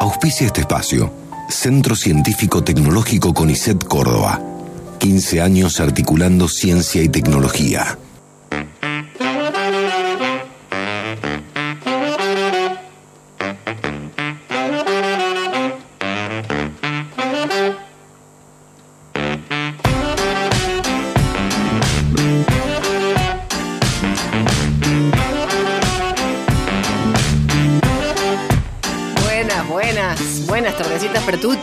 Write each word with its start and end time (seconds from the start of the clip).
Auspicia 0.00 0.46
este 0.46 0.60
espacio. 0.60 1.10
Centro 1.48 1.96
Científico 1.96 2.62
Tecnológico 2.62 3.32
CONICET 3.32 3.84
Córdoba. 3.84 4.40
15 4.98 5.40
años 5.40 5.80
articulando 5.80 6.48
ciencia 6.48 7.02
y 7.02 7.08
tecnología. 7.08 7.98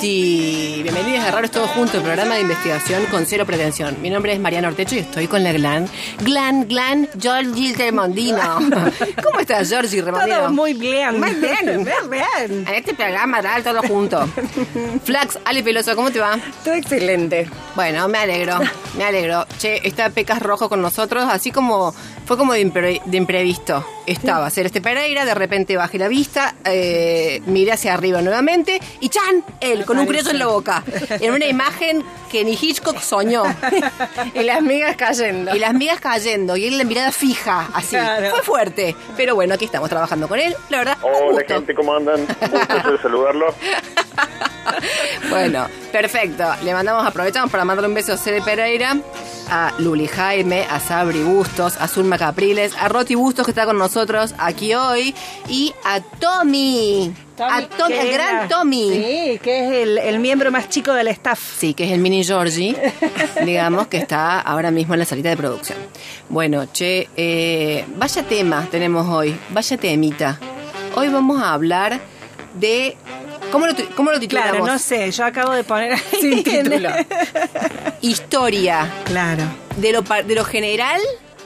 See. 0.04 0.83
Pertuti. 1.24 1.28
Bienvenidos 1.28 1.28
a 1.28 1.32
Raros 1.32 1.52
Todos 1.52 1.70
Juntos, 1.72 1.96
el 1.96 2.02
programa 2.04 2.36
de 2.36 2.42
investigación 2.42 3.06
con 3.08 3.26
cero 3.26 3.46
pretensión. 3.46 4.02
Mi 4.02 4.10
nombre 4.10 4.34
es 4.34 4.40
Mariana 4.40 4.68
Ortecho 4.70 4.96
y 4.96 5.00
estoy 5.00 5.28
con 5.28 5.44
la 5.44 5.52
Glan. 5.54 5.88
Glan, 6.22 6.68
Glan, 6.68 7.10
Georgie 7.20 7.74
Remondino. 7.76 8.42
¿Cómo 9.24 9.40
estás, 9.40 9.70
Georgie 9.70 10.02
Remondino? 10.02 10.38
Todo 10.38 10.52
muy 10.52 10.74
bien. 10.74 11.20
Muy 11.20 11.34
bien. 11.36 11.54
Muy 11.84 12.10
bien. 12.10 12.68
En 12.68 12.74
este 12.76 12.94
programa, 12.94 13.42
tal, 13.42 13.64
todo 13.64 13.82
junto. 13.84 14.28
Flax, 15.04 15.40
Ale 15.46 15.64
Peloso, 15.64 15.96
¿cómo 15.96 16.12
te 16.12 16.20
va? 16.20 16.38
Todo 16.64 16.74
excelente. 16.74 17.50
Bueno, 17.76 18.08
me 18.08 18.18
alegro, 18.20 18.60
me 18.98 19.04
alegro. 19.04 19.46
Che, 19.58 19.86
está 19.88 20.10
Pecas 20.10 20.42
Rojo 20.42 20.70
con 20.70 20.82
nosotros, 20.82 21.26
así 21.30 21.52
como 21.52 21.94
fue 22.26 22.38
como 22.38 22.54
de, 22.54 22.66
impre- 22.66 23.02
de 23.06 23.18
imprevisto. 23.18 23.86
Estaba 24.06 24.50
Celeste 24.50 24.82
Pereira, 24.82 25.24
de 25.26 25.34
repente 25.34 25.78
bajé 25.78 25.98
la 25.98 26.08
vista, 26.10 26.56
eh, 26.66 27.42
miré 27.46 27.72
hacia 27.72 27.94
arriba 27.94 28.22
nuevamente 28.22 28.80
y 29.00 29.10
¡chan! 29.10 29.44
Él, 29.62 29.86
con 29.86 29.98
un 29.98 30.06
criollo 30.06 30.32
en 30.32 30.40
la 30.40 30.48
boca. 30.48 30.84
En 31.20 31.32
una 31.34 31.46
imagen 31.46 32.04
que 32.32 32.44
ni 32.44 32.54
Hitchcock 32.60 33.00
soñó. 33.02 33.44
Y 34.34 34.44
las 34.44 34.62
migas 34.62 34.96
cayendo. 34.96 35.56
Y 35.56 35.60
las 35.60 35.74
migas 35.74 36.00
cayendo, 36.00 36.56
y 36.58 36.66
él 36.68 36.78
la 36.78 36.84
mirada 36.84 37.12
fija, 37.12 37.68
así. 37.74 37.90
Claro. 37.96 38.30
Fue 38.32 38.42
fuerte. 38.42 38.96
Pero 39.16 39.36
bueno, 39.36 39.54
aquí 39.54 39.66
estamos 39.66 39.90
trabajando 39.90 40.28
con 40.28 40.40
él, 40.40 40.56
la 40.70 40.78
verdad. 40.80 40.98
un 41.04 41.10
Hola 41.14 41.32
gusto. 41.42 41.54
gente, 41.56 41.76
¿cómo 41.76 41.94
andan? 41.96 42.26
Gusto 42.26 42.92
de 42.92 42.98
saludarlos. 43.02 43.54
Bueno, 45.30 45.68
perfecto. 45.92 46.44
Le 46.64 46.74
mandamos, 46.74 47.06
aprovechamos 47.06 47.52
para 47.52 47.66
mandarle 47.66 47.90
un 47.90 47.96
beso 47.96 48.14
a 48.14 48.18
Cere 48.18 48.42
Pereira, 48.42 48.98
a 49.50 49.74
Luli 49.80 50.08
Jaime, 50.08 50.66
a 50.70 50.80
Sabri 50.80 51.22
Bustos, 51.22 51.78
a 51.78 51.88
Zulma 51.88 52.18
Capriles, 52.18 52.74
a 52.80 52.88
Roti 52.90 53.16
Bustos 53.16 53.46
que 53.46 53.52
está 53.52 53.66
con 53.66 53.78
nosotros 53.78 54.34
aquí 54.38 54.74
hoy 54.74 55.14
y 55.50 55.74
a 55.86 56.00
Tommy. 56.02 57.14
A 57.40 57.62
Tommy, 57.68 57.96
el 57.96 58.08
es 58.08 58.14
gran 58.14 58.36
la- 58.38 58.48
Tommy. 58.48 58.90
Sí, 58.92 59.40
que 59.42 59.66
es 59.66 59.72
el, 59.72 59.98
el 59.98 60.20
miembro 60.20 60.52
más 60.52 60.70
chico 60.70 60.94
del 60.94 61.08
staff. 61.10 61.40
Sí, 61.58 61.74
que 61.74 61.86
es 61.86 61.92
el 61.92 62.00
mini 62.00 62.24
Georgie, 62.24 62.76
digamos, 63.46 63.88
que 63.88 63.98
está 63.98 64.40
ahora 64.40 64.72
mismo 64.72 64.94
en 64.94 65.00
la 65.00 65.06
salita 65.06 65.30
de 65.30 65.38
producción. 65.38 65.78
Bueno, 66.30 66.66
che, 66.72 67.10
eh, 67.18 67.86
vaya 67.96 68.24
tema 68.24 68.68
tenemos 68.70 69.08
hoy, 69.08 69.36
vaya 69.50 69.78
temita. 69.78 70.40
Hoy 70.96 71.08
vamos 71.10 71.42
a 71.42 71.54
hablar 71.54 72.00
de... 72.56 72.96
¿Cómo 73.52 73.68
lo, 73.68 73.74
cómo 73.96 74.12
lo 74.12 74.20
titulamos? 74.20 74.52
Claro, 74.52 74.66
no 74.66 74.80
sé, 74.80 75.12
yo 75.12 75.26
acabo 75.26 75.52
de 75.54 75.64
poner 75.64 75.94
ahí 75.94 76.00
Sin 76.20 76.44
título. 76.44 76.90
Historia. 78.02 78.92
Claro. 79.06 79.44
De 79.78 79.92
lo, 79.92 80.02
de 80.02 80.36
lo 80.36 80.44
general 80.44 81.00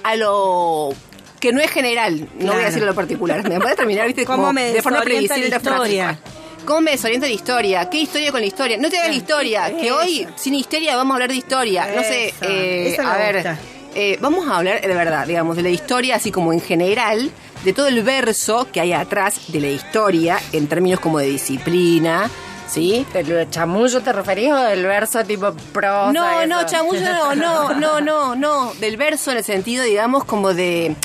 a 0.03 0.15
lo 0.15 0.91
que 1.39 1.51
no 1.53 1.61
es 1.61 1.69
general. 1.71 2.27
No 2.39 2.53
voy 2.53 2.61
a 2.63 2.65
decir 2.65 2.83
lo 2.83 2.95
particular. 2.95 3.47
Me 3.47 3.59
puede 3.59 3.75
terminar, 3.75 4.05
viste, 4.07 4.25
¿Cómo 4.25 4.37
como 4.37 4.53
me 4.53 4.73
de 4.73 4.81
forma 4.81 5.01
previsible 5.01 5.49
la 5.49 5.57
historia? 5.57 6.19
¿Cómo 6.65 6.81
me 6.81 6.91
desorienta 6.91 7.27
la 7.27 7.33
historia? 7.33 7.89
¿Qué 7.89 7.99
historia 7.99 8.31
con 8.31 8.41
la 8.41 8.47
historia? 8.47 8.77
No 8.77 8.89
te 8.89 8.97
hagas 8.97 9.09
la 9.09 9.15
historia, 9.15 9.77
que 9.77 9.91
hoy 9.91 10.27
sin 10.35 10.53
histeria 10.53 10.95
vamos 10.97 11.11
a 11.11 11.15
hablar 11.15 11.29
de 11.29 11.35
historia. 11.37 11.87
No 11.95 12.01
sé, 12.01 12.33
eh, 12.41 12.95
me 12.97 13.05
a 13.05 13.17
ver, 13.17 13.35
gusta. 13.35 13.57
eh, 13.95 14.17
vamos 14.19 14.47
a 14.49 14.57
hablar 14.57 14.81
de 14.81 14.87
verdad, 14.93 15.25
digamos, 15.25 15.55
de 15.55 15.63
la 15.63 15.69
historia 15.69 16.15
así 16.17 16.29
como 16.31 16.51
en 16.51 16.59
general, 16.59 17.31
de 17.63 17.73
todo 17.73 17.87
el 17.87 18.03
verso 18.03 18.67
que 18.71 18.81
hay 18.81 18.91
atrás 18.91 19.39
de 19.47 19.61
la 19.61 19.69
historia 19.69 20.39
en 20.51 20.67
términos 20.67 20.99
como 20.99 21.19
de 21.19 21.27
disciplina, 21.27 22.29
¿sí? 22.67 23.05
¿El 23.13 23.49
chamullo 23.49 24.01
te 24.01 24.13
referís 24.13 24.51
o 24.51 24.55
del 24.63 24.83
verso 24.85 25.23
tipo 25.23 25.53
prosa? 25.73 26.11
No, 26.13 26.41
eso? 26.41 26.47
no, 26.47 26.65
chamullo 26.65 27.01
no, 27.01 27.35
no, 27.35 27.73
no, 27.73 28.01
no, 28.01 28.35
no. 28.35 28.73
Del 28.75 28.97
verso 28.97 29.31
en 29.31 29.37
el 29.37 29.43
sentido, 29.43 29.83
digamos, 29.83 30.23
como 30.25 30.53
de. 30.53 30.95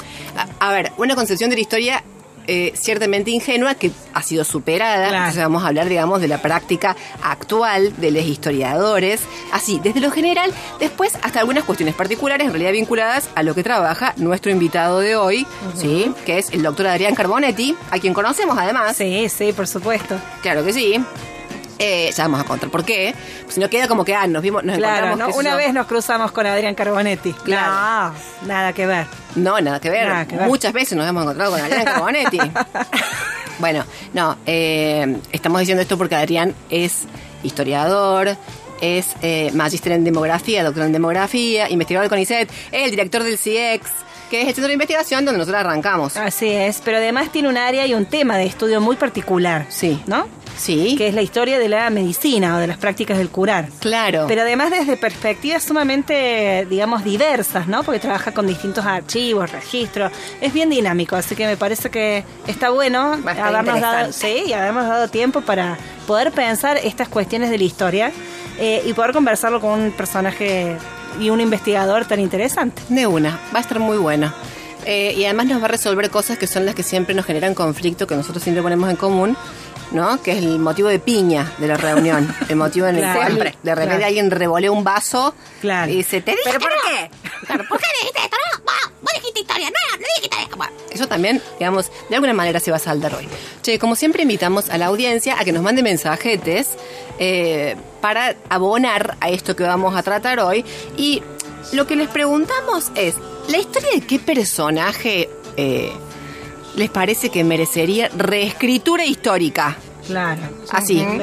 A, 0.61 0.69
a 0.69 0.73
ver, 0.73 0.93
una 0.97 1.15
concepción 1.15 1.51
de 1.51 1.57
la 1.57 1.63
historia. 1.63 2.03
eh, 2.49 2.73
ciertamente 2.75 3.31
ingenua 3.31 3.77
que 3.77 3.93
ha 4.15 4.23
sido 4.25 4.43
superada. 4.45 5.07
Claro. 5.07 5.17
Entonces 5.19 5.43
vamos 5.45 5.63
a 5.63 5.69
hablar, 5.69 5.89
digamos, 5.89 6.21
de 6.21 6.27
la 6.27 6.43
práctica 6.43 6.97
actual 7.23 7.95
de 8.01 8.11
los 8.11 8.25
historiadores. 8.25 9.21
Así, 9.53 9.79
desde 9.81 10.01
lo 10.01 10.11
general, 10.11 10.51
después 10.81 11.13
hasta 11.23 11.39
algunas 11.39 11.63
cuestiones 11.63 11.95
particulares, 11.95 12.45
en 12.45 12.53
realidad 12.53 12.73
vinculadas 12.73 13.29
a 13.37 13.45
lo 13.45 13.55
que 13.55 13.63
trabaja 13.63 14.13
nuestro 14.17 14.51
invitado 14.51 14.99
de 14.99 15.15
hoy, 15.15 15.47
¿sí? 15.77 16.13
Que 16.27 16.39
es 16.39 16.51
el 16.51 16.63
doctor 16.65 16.89
Adrián 16.89 17.15
Carbonetti, 17.15 17.77
a 17.93 18.01
quien 18.01 18.13
conocemos 18.13 18.59
además. 18.59 18.97
Sí, 18.97 19.29
sí, 19.29 19.53
por 19.53 19.69
supuesto. 19.69 20.17
Claro 20.43 20.65
que 20.65 20.73
sí. 20.73 21.01
Eh, 21.83 22.11
ya 22.15 22.25
vamos 22.25 22.41
a 22.41 22.45
contar 22.45 22.71
por 22.71 22.85
qué. 22.85 23.15
Si 23.49 23.59
no 23.61 23.69
queda 23.69 23.89
como 23.89 24.05
que 24.05 24.15
ah, 24.15 24.27
nos 24.27 24.43
vimos, 24.43 24.63
nos 24.63 24.77
Claro, 24.77 25.07
encontramos. 25.07 25.35
¿no? 25.35 25.41
una 25.41 25.51
yo. 25.51 25.57
vez 25.57 25.75
nos 25.75 25.87
cruzamos 25.87 26.31
con 26.33 26.47
Adrián 26.47 26.75
Carbonetti. 26.75 27.33
Claro. 27.33 28.15
No, 28.43 28.49
nada 28.49 28.73
que 28.73 28.87
ver. 28.87 29.07
No, 29.35 29.61
nada 29.61 29.81
que 29.81 29.91
ver. 29.91 30.07
Nada 30.09 30.27
que 30.27 30.37
ver. 30.37 30.47
Muchas 30.47 30.73
veces 30.73 30.97
nos 30.97 31.09
hemos 31.09 31.23
encontrado 31.23 31.51
con 31.51 31.61
Adrián 31.61 31.85
Carbonetti. 31.85 32.39
bueno, 33.59 33.85
no, 34.13 34.37
eh, 34.47 35.17
estamos 35.33 35.61
diciendo 35.61 35.83
esto 35.83 35.99
porque 35.99 36.15
Adrián 36.15 36.55
es 36.71 37.03
historiador, 37.43 38.37
es 38.81 39.09
eh, 39.23 39.51
magíster 39.55 39.93
en 39.93 40.05
demografía, 40.05 40.63
doctor 40.65 40.85
en 40.85 40.93
demografía, 40.93 41.69
investigador 41.71 42.05
del 42.05 42.11
CONICET, 42.11 42.51
el 42.73 42.91
director 42.91 43.23
del 43.23 43.39
CIEX, 43.39 43.91
que 44.33 44.41
es 44.41 44.49
el 44.49 44.55
centro 44.55 44.69
de 44.69 44.73
investigación 44.73 45.27
donde 45.27 45.41
nosotros 45.41 45.61
arrancamos. 45.61 46.17
Así 46.17 46.49
es, 46.49 46.81
pero 46.83 46.97
además 46.97 47.31
tiene 47.31 47.51
un 47.51 47.59
área 47.59 47.87
y 47.87 47.93
un 47.93 48.07
tema 48.07 48.39
de 48.39 48.47
estudio 48.47 48.81
muy 48.81 48.97
particular. 48.97 49.67
Sí. 49.69 50.03
¿No? 50.07 50.27
Sí, 50.57 50.95
Que 50.97 51.09
es 51.09 51.15
la 51.15 51.21
historia 51.21 51.59
de 51.59 51.69
la 51.69 51.91
medicina 51.91 52.57
o 52.57 52.59
de 52.59 52.67
las 52.67 52.79
prácticas 52.79 53.19
del 53.19 53.29
curar. 53.29 53.69
claro. 53.81 54.25
Pero 54.29 54.41
además 54.43 54.71
desde 54.71 54.97
perspectivas 54.97 55.63
sumamente, 55.63 56.67
digamos, 56.71 57.05
diversas, 57.05 57.69
¿no? 57.69 57.83
Porque 57.83 58.01
trabaja 58.01 58.33
con 58.33 58.47
distintos 58.47 58.87
archivos, 58.87 59.51
registros. 59.53 60.11
Es 60.41 60.53
bien 60.55 60.71
dinámico, 60.71 61.15
así 61.15 61.35
que 61.35 61.47
me 61.47 61.59
parece 61.59 61.91
que 61.91 62.25
está 62.47 62.71
bueno 62.71 63.19
Bastante 63.23 63.41
habernos 63.43 63.81
dado, 63.81 64.13
sí, 64.13 64.45
y 64.47 64.53
habernos 64.55 64.89
dado 64.89 65.09
tiempo 65.09 65.43
para 65.43 65.77
poder 66.07 66.33
pensar 66.33 66.79
estas 66.79 67.09
cuestiones 67.09 67.51
de 67.51 67.59
la 67.59 67.65
historia 67.65 68.13
eh, 68.59 68.83
y 68.87 68.95
poder 68.95 69.13
conversarlo 69.13 69.61
con 69.61 69.79
un 69.79 69.91
personaje 69.93 70.77
y 71.21 71.31
un 71.31 71.41
investigador 71.41 72.05
tan 72.07 72.21
interesante. 72.21 72.83
De 72.89 73.07
una, 73.07 73.39
va 73.55 73.59
a 73.59 73.63
estar 73.63 73.79
muy 73.79 73.97
buena. 73.99 74.35
Eh, 74.85 75.15
y 75.17 75.25
además 75.25 75.47
nos 75.47 75.61
va 75.61 75.67
a 75.67 75.69
resolver 75.69 76.11
cosas 76.11 76.39
que 76.39 76.47
son 76.47 76.67
las 76.67 76.75
que 76.75 76.83
siempre 76.83 77.15
nos 77.15 77.25
generan 77.25 77.55
conflicto, 77.55 78.07
que 78.07 78.17
nosotros 78.17 78.43
siempre 78.43 78.63
ponemos 78.63 78.91
en 78.91 78.97
común, 78.97 79.37
¿no? 79.93 80.21
Que 80.23 80.33
es 80.33 80.39
el 80.39 80.59
motivo 80.59 80.89
de 80.89 80.99
piña 80.99 81.53
de 81.59 81.69
la 81.69 81.77
reunión. 81.77 82.35
El 82.49 82.57
motivo 82.57 82.87
en 82.89 82.97
el 82.97 83.03
Claro. 83.03 83.21
cual 83.21 83.35
de 83.63 83.75
repente 83.75 83.97
Claro. 83.97 84.07
alguien 84.07 84.31
revolea 84.31 84.73
un 84.73 84.83
vaso 84.83 85.35
Claro. 85.61 85.93
y 85.93 85.97
dice, 85.99 86.21
¿te 86.21 86.33
dije 86.33 86.43
¿Pero 86.47 86.59
por 86.61 86.71
no?". 86.71 86.77
qué? 86.89 87.11
Claro, 87.47 87.65
¿por 87.69 87.79
qué 87.79 87.87
dijiste 88.01 88.21
esto? 88.25 88.37
No, 88.59 88.92
historia, 89.41 89.71
no, 89.71 89.97
no 89.99 90.07
dijiste 90.17 90.37
historia. 90.43 90.71
Eso 90.91 91.07
también, 91.07 91.43
digamos, 91.59 91.91
de 92.09 92.17
alguna 92.17 92.35
manera 92.35 92.61
se 92.61 92.71
va 92.71 92.77
a 92.77 92.81
saldar 92.81 93.15
hoy. 93.15 93.29
Che, 93.63 93.79
como 93.79 93.97
siempre 93.97 94.23
invitamos 94.23 94.69
a 94.71 94.79
la 94.79 94.87
audiencia 94.87 95.39
a 95.39 95.45
que 95.45 95.53
nos 95.53 95.63
mande 95.63 95.83
mensajetes 95.83 96.71
eh, 97.19 97.77
para 98.01 98.37
abonar 98.49 99.17
a 99.21 99.31
esto 99.31 99.57
que 99.57 99.65
vamos 99.65 99.97
a 99.97 100.03
tratar 100.03 100.41
hoy. 100.41 100.65
Y 100.97 101.23
lo 101.73 101.87
que 101.87 101.97
les 101.97 102.09
preguntamos 102.09 102.93
es, 102.95 103.15
¿la 103.49 103.59
historia 103.59 103.91
de 103.95 104.01
qué 104.03 104.19
personaje 104.19 105.31
eh, 105.57 105.93
les 106.77 106.91
parece 106.91 107.31
que 107.31 107.45
merecería 107.45 108.09
reescritura 108.09 109.05
histórica? 109.05 109.77
Claro. 110.07 110.41
Así, 110.71 111.01
En 111.01 111.21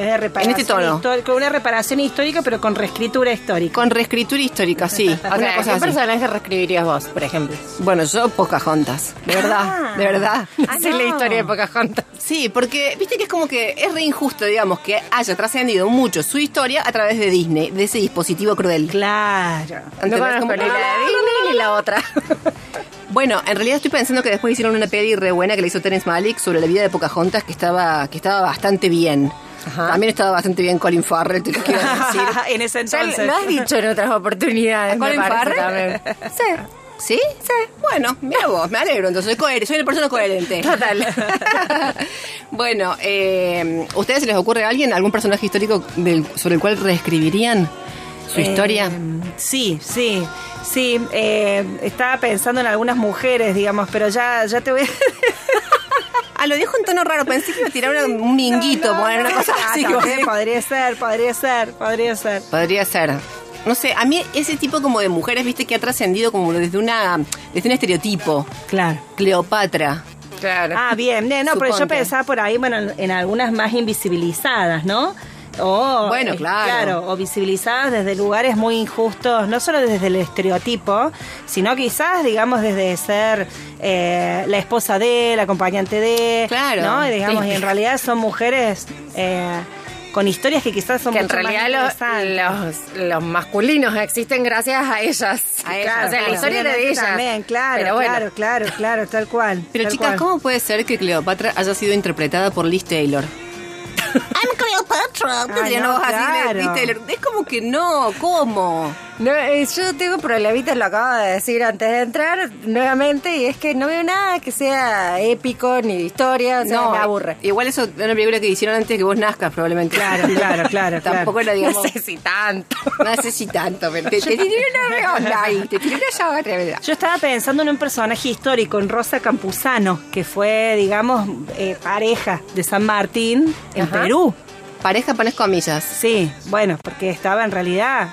este 0.50 0.64
tono. 0.64 1.00
Con 1.24 1.34
una 1.36 1.48
reparación 1.48 2.00
histórica, 2.00 2.42
pero 2.42 2.60
con 2.60 2.74
reescritura 2.74 3.32
histórica. 3.32 3.74
Con 3.74 3.90
reescritura 3.90 4.40
histórica, 4.40 4.88
sí. 4.88 5.08
una 5.24 5.56
cosa 5.56 5.72
así. 5.72 5.80
personaje 5.80 6.26
reescribirías 6.26 6.84
vos, 6.84 7.04
por 7.06 7.22
ejemplo? 7.22 7.56
Bueno, 7.80 8.04
yo 8.04 8.28
Pocahontas, 8.30 9.14
de 9.26 9.34
verdad, 9.34 9.60
Ah. 9.62 9.94
de 9.96 10.04
verdad. 10.04 10.48
Ah, 10.68 10.74
es 10.76 10.82
la 10.82 10.90
no. 10.90 11.06
historia 11.08 11.36
de 11.38 11.44
Pocahontas. 11.44 12.04
Sí, 12.18 12.48
porque 12.48 12.96
viste 12.98 13.16
que 13.16 13.24
es 13.24 13.28
como 13.28 13.46
que 13.48 13.74
es 13.76 13.92
re 13.92 14.02
injusto, 14.02 14.44
digamos, 14.44 14.80
que 14.80 15.00
haya 15.10 15.36
trascendido 15.36 15.88
mucho 15.88 16.22
su 16.22 16.38
historia 16.38 16.82
a 16.86 16.92
través 16.92 17.18
de 17.18 17.30
Disney, 17.30 17.70
de 17.70 17.84
ese 17.84 17.98
dispositivo 17.98 18.54
cruel. 18.56 18.88
Claro. 18.90 19.80
No 20.06 20.18
conozco 20.18 20.40
Como- 20.40 20.52
ni 20.52 20.58
la 20.58 20.64
de 20.64 20.70
Disney 21.06 21.50
ni 21.52 21.56
la 21.56 21.72
otra. 21.72 22.02
Bueno, 23.10 23.40
en 23.46 23.56
realidad 23.56 23.76
estoy 23.76 23.90
pensando 23.90 24.22
que 24.22 24.30
después 24.30 24.52
hicieron 24.52 24.74
una 24.76 24.86
peli 24.86 25.16
re 25.16 25.32
buena 25.32 25.54
que 25.56 25.60
le 25.62 25.66
hizo 25.68 25.80
Terence 25.80 26.08
Malick 26.08 26.38
sobre 26.38 26.60
la 26.60 26.66
vida 26.66 26.82
de 26.82 26.90
Pocahontas 26.90 27.42
que 27.44 27.52
estaba, 27.52 28.06
que 28.08 28.16
estaba 28.18 28.40
bastante 28.42 28.88
bien. 28.88 29.32
Ajá. 29.66 29.88
También 29.88 30.10
estaba 30.10 30.30
bastante 30.30 30.62
bien 30.62 30.78
Colin 30.78 31.02
Farrell, 31.04 31.42
te 31.42 31.50
quiero 31.52 31.80
decir. 32.06 32.22
en 32.48 32.62
ese 32.62 32.84
Ya 32.86 33.00
entonces. 33.02 33.26
lo 33.26 33.34
has 33.34 33.46
dicho 33.46 33.76
en 33.76 33.88
otras 33.88 34.10
oportunidades. 34.10 34.94
¿A 34.94 34.98
Colin 34.98 35.20
Farrell? 35.22 35.56
también. 35.56 36.00
Sí. 36.36 36.44
¿Sí? 36.98 37.20
Sí. 37.40 37.52
Bueno, 37.80 38.14
mira 38.20 38.46
vos, 38.46 38.70
me 38.70 38.78
alegro. 38.78 39.08
Entonces, 39.08 39.30
soy, 39.32 39.38
coherente, 39.38 39.66
soy 39.66 39.76
una 39.76 39.84
persona 39.86 40.08
coherente. 40.08 40.60
Total. 40.62 41.06
bueno, 42.50 42.94
eh, 43.00 43.86
¿ustedes 43.94 44.20
se 44.20 44.26
les 44.26 44.36
ocurre 44.36 44.64
a 44.64 44.68
alguien, 44.68 44.92
algún 44.92 45.10
personaje 45.10 45.46
histórico 45.46 45.82
del- 45.96 46.26
sobre 46.36 46.56
el 46.56 46.60
cual 46.60 46.76
reescribirían 46.78 47.68
su 48.32 48.40
historia? 48.40 48.86
Eh, 48.86 49.32
sí, 49.36 49.78
sí, 49.82 50.22
sí. 50.62 51.00
eh, 51.12 51.64
estaba 51.82 52.18
pensando 52.18 52.60
en 52.60 52.66
algunas 52.66 52.96
mujeres, 52.96 53.54
digamos, 53.54 53.88
pero 53.90 54.08
ya, 54.08 54.44
ya 54.46 54.60
te 54.60 54.72
voy 54.72 54.82
a... 54.82 54.84
Ah, 56.42 56.46
lo 56.46 56.54
dijo 56.56 56.74
en 56.78 56.84
tono 56.86 57.04
raro. 57.04 57.26
Pensé 57.26 57.52
que 57.52 57.58
iba 57.58 57.68
a 57.68 57.70
tirar 57.70 57.94
un 58.06 58.34
minguito, 58.34 58.96
poner 58.96 59.20
una 59.20 59.30
cosa 59.34 59.52
Ah, 59.58 59.72
así. 59.72 59.82
también 59.82 60.20
como- 60.20 60.32
podría 60.32 60.62
ser, 60.62 60.96
podría 60.96 61.34
ser, 61.34 61.72
podría 61.74 62.16
ser. 62.16 62.42
Podría 62.50 62.84
ser. 62.86 63.12
No 63.66 63.74
sé, 63.74 63.92
a 63.92 64.06
mí 64.06 64.22
ese 64.32 64.56
tipo 64.56 64.80
como 64.80 65.00
de 65.00 65.10
mujeres, 65.10 65.44
viste, 65.44 65.66
que 65.66 65.74
ha 65.74 65.78
trascendido 65.78 66.32
como 66.32 66.50
desde 66.54 66.78
una 66.78 67.18
desde 67.52 67.68
un 67.68 67.72
estereotipo. 67.74 68.46
Claro. 68.68 68.98
Cleopatra. 69.16 70.02
Claro. 70.40 70.76
Ah, 70.78 70.94
bien, 70.94 71.28
bien, 71.28 71.44
no, 71.44 71.56
pero 71.58 71.78
yo 71.78 71.86
pensaba 71.86 72.22
por 72.22 72.40
ahí, 72.40 72.56
bueno, 72.56 72.78
en, 72.78 72.94
en 72.96 73.10
algunas 73.10 73.52
más 73.52 73.74
invisibilizadas, 73.74 74.86
¿no? 74.86 75.14
O, 75.62 76.08
Bueno, 76.08 76.32
eh, 76.32 76.36
claro. 76.36 77.04
o 77.06 77.16
visibilizadas 77.16 77.92
desde 77.92 78.14
lugares 78.14 78.56
muy 78.56 78.76
injustos, 78.76 79.48
no 79.48 79.60
solo 79.60 79.80
desde 79.80 80.06
el 80.08 80.16
estereotipo, 80.16 81.12
sino 81.46 81.74
quizás, 81.76 82.24
digamos, 82.24 82.60
desde 82.62 82.96
ser 82.96 83.46
eh, 83.80 84.44
la 84.46 84.58
esposa 84.58 84.98
de, 84.98 85.34
la 85.36 85.42
acompañante 85.42 86.00
de, 86.00 86.46
Claro. 86.48 86.82
¿no? 86.82 87.06
Y 87.06 87.10
digamos, 87.10 87.44
Sí. 87.44 87.50
y 87.50 87.54
en 87.54 87.62
realidad 87.62 87.98
son 87.98 88.18
mujeres 88.18 88.86
eh, 89.14 89.60
con 90.12 90.26
historias 90.26 90.62
que 90.64 90.72
quizás 90.72 91.00
son 91.00 91.12
que 91.12 91.20
en 91.20 91.26
mucho 91.26 91.36
más 91.36 91.44
realidad 91.44 91.68
lo- 91.70 91.88
interesantes. 91.88 92.80
los, 92.96 93.06
los 93.08 93.22
masculinos 93.22 93.94
existen 93.96 94.42
gracias 94.42 94.84
a 94.88 95.00
ellas. 95.02 95.42
A 95.64 95.78
ellas, 95.78 95.94
o 95.96 96.00
sea, 96.00 96.08
claro. 96.10 96.26
la 96.28 96.34
historia 96.34 96.60
era 96.60 96.72
de 96.72 96.88
ellas. 96.90 97.04
También, 97.06 97.42
claro, 97.44 97.78
Pero 97.82 97.94
bueno, 97.94 98.12
claro, 98.12 98.30
claro, 98.34 98.66
claro, 98.76 99.06
tal 99.06 99.28
cual. 99.28 99.62
Pero 99.72 99.84
tal 99.84 99.92
chicas, 99.92 100.06
cual. 100.08 100.18
¿cómo 100.18 100.38
puede 100.40 100.58
ser 100.58 100.84
que 100.84 100.98
Cleopatra 100.98 101.52
haya 101.54 101.74
sido 101.74 101.92
interpretada 101.94 102.50
por 102.50 102.64
Liz 102.64 102.84
Taylor? 102.84 103.24
I'm 104.14 104.56
Cleopatra. 104.70 105.46
Ay, 105.62 105.76
no, 105.76 105.96
así 105.96 106.12
claro. 106.12 106.74
Taylor. 106.74 107.00
Es 107.08 107.18
como 107.20 107.44
que 107.44 107.60
no, 107.60 108.12
¿cómo? 108.20 108.94
No, 109.20 109.34
eh, 109.34 109.66
yo 109.76 109.94
tengo 109.96 110.16
problemitas, 110.16 110.74
lo 110.74 110.86
acabo 110.86 111.14
de 111.16 111.32
decir 111.32 111.62
antes 111.62 111.86
de 111.86 112.00
entrar 112.00 112.50
nuevamente, 112.64 113.36
y 113.36 113.44
es 113.44 113.58
que 113.58 113.74
no 113.74 113.86
veo 113.86 114.02
nada 114.02 114.40
que 114.40 114.50
sea 114.50 115.20
épico 115.20 115.82
ni 115.82 115.98
de 115.98 116.02
historia, 116.04 116.62
o 116.62 116.64
sea, 116.64 116.76
no, 116.80 116.92
me 116.92 116.96
aburre. 116.96 117.36
Igual 117.42 117.66
eso 117.66 117.82
es 117.82 117.90
una 117.96 118.14
película 118.14 118.40
que 118.40 118.48
hicieron 118.48 118.76
antes 118.76 118.88
de 118.88 118.96
que 118.96 119.04
vos 119.04 119.18
nazcas, 119.18 119.52
probablemente. 119.52 119.96
Claro, 119.96 120.26
claro, 120.34 120.68
claro, 120.70 121.02
Tampoco 121.02 121.40
era, 121.40 121.52
digamos. 121.52 121.84
No 121.84 121.90
sé 121.90 121.98
si 122.00 122.16
tanto. 122.16 122.76
No 122.98 123.14
sé 123.22 123.30
si 123.30 123.46
tanto, 123.46 123.90
pero 123.92 124.08
te, 124.08 124.22
te 124.22 124.36
tiré 124.38 124.64
una 124.70 124.96
redonda 124.96 125.42
ahí, 125.42 125.66
te 125.68 125.78
tiré 125.78 125.96
una 125.96 126.18
llave. 126.42 126.76
Yo 126.82 126.92
estaba 126.94 127.18
pensando 127.18 127.62
en 127.62 127.68
un 127.68 127.76
personaje 127.76 128.30
histórico, 128.30 128.78
en 128.78 128.88
Rosa 128.88 129.20
Campuzano, 129.20 130.00
que 130.10 130.24
fue, 130.24 130.76
digamos, 130.78 131.28
eh, 131.58 131.76
pareja 131.82 132.40
de 132.54 132.64
San 132.64 132.86
Martín 132.86 133.54
en 133.74 133.82
Ajá. 133.82 134.00
Perú. 134.00 134.34
Pareja 134.82 135.14
pones 135.14 135.34
comillas. 135.34 135.84
Sí, 135.84 136.32
bueno, 136.46 136.78
porque 136.82 137.10
estaba 137.10 137.44
en 137.44 137.50
realidad... 137.50 138.08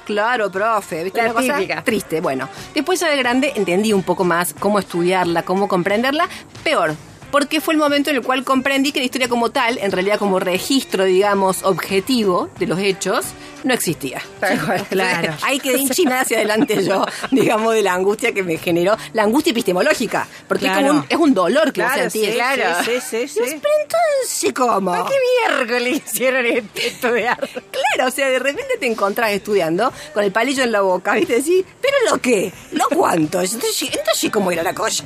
Claro, 0.05 0.49
profe, 0.49 1.03
¿viste? 1.03 1.21
La 1.21 1.31
Una 1.31 1.33
cosa 1.33 1.83
triste. 1.83 2.19
Bueno, 2.19 2.49
después 2.73 2.99
ya 2.99 3.09
de 3.09 3.17
grande 3.17 3.53
entendí 3.55 3.93
un 3.93 4.01
poco 4.01 4.23
más 4.23 4.55
cómo 4.57 4.79
estudiarla, 4.79 5.43
cómo 5.43 5.67
comprenderla. 5.67 6.27
Peor, 6.63 6.95
porque 7.31 7.61
fue 7.61 7.75
el 7.75 7.79
momento 7.79 8.09
en 8.09 8.15
el 8.15 8.23
cual 8.23 8.43
comprendí 8.43 8.91
que 8.91 8.97
la 8.99 9.05
historia 9.05 9.29
como 9.29 9.51
tal, 9.51 9.77
en 9.77 9.91
realidad 9.91 10.17
como 10.17 10.39
registro, 10.39 11.03
digamos, 11.03 11.61
objetivo 11.61 12.49
de 12.57 12.65
los 12.65 12.79
hechos, 12.79 13.27
no 13.63 13.73
existía. 13.73 14.21
Tal 14.39 14.59
cual. 14.65 14.85
Claro. 14.89 15.33
Ahí 15.43 15.59
quedé 15.59 15.77
hinchinada 15.79 16.21
hacia 16.21 16.37
adelante 16.37 16.83
yo, 16.83 17.05
digamos, 17.31 17.73
de 17.73 17.81
la 17.81 17.93
angustia 17.93 18.31
que 18.33 18.43
me 18.43 18.57
generó, 18.57 18.97
la 19.13 19.23
angustia 19.23 19.51
epistemológica, 19.51 20.27
porque 20.47 20.67
es, 20.67 20.71
como 20.73 20.89
un, 20.91 21.05
es 21.09 21.17
un 21.17 21.33
dolor 21.33 21.65
que 21.71 21.81
Claro, 21.81 22.09
sentís. 22.09 22.25
sí, 22.29 22.31
claro. 22.33 22.63
sí, 22.83 22.91
sí, 23.01 23.27
sí. 23.27 23.39
Pero 23.39 23.73
entonces, 23.81 24.53
¿cómo? 24.53 25.05
¿Qué 25.07 25.15
miércoles 25.57 26.01
hicieron 26.05 26.45
este 26.45 26.87
estudiar? 26.87 27.37
Claro, 27.39 28.09
o 28.09 28.11
sea, 28.11 28.29
de 28.29 28.39
repente 28.39 28.73
te 28.79 28.85
encontrás 28.87 29.31
estudiando 29.31 29.91
con 30.13 30.23
el 30.23 30.31
palillo 30.31 30.63
en 30.63 30.71
la 30.71 30.81
boca, 30.81 31.13
¿viste? 31.13 31.35
Decís, 31.35 31.65
¿pero 31.81 31.95
lo 32.11 32.17
qué? 32.21 32.51
¿Lo 32.71 32.85
cuánto? 32.89 33.41
Entonces, 33.41 33.81
entonces 33.83 34.29
¿cómo 34.31 34.51
era 34.51 34.63
la 34.63 34.73
cosa? 34.73 35.03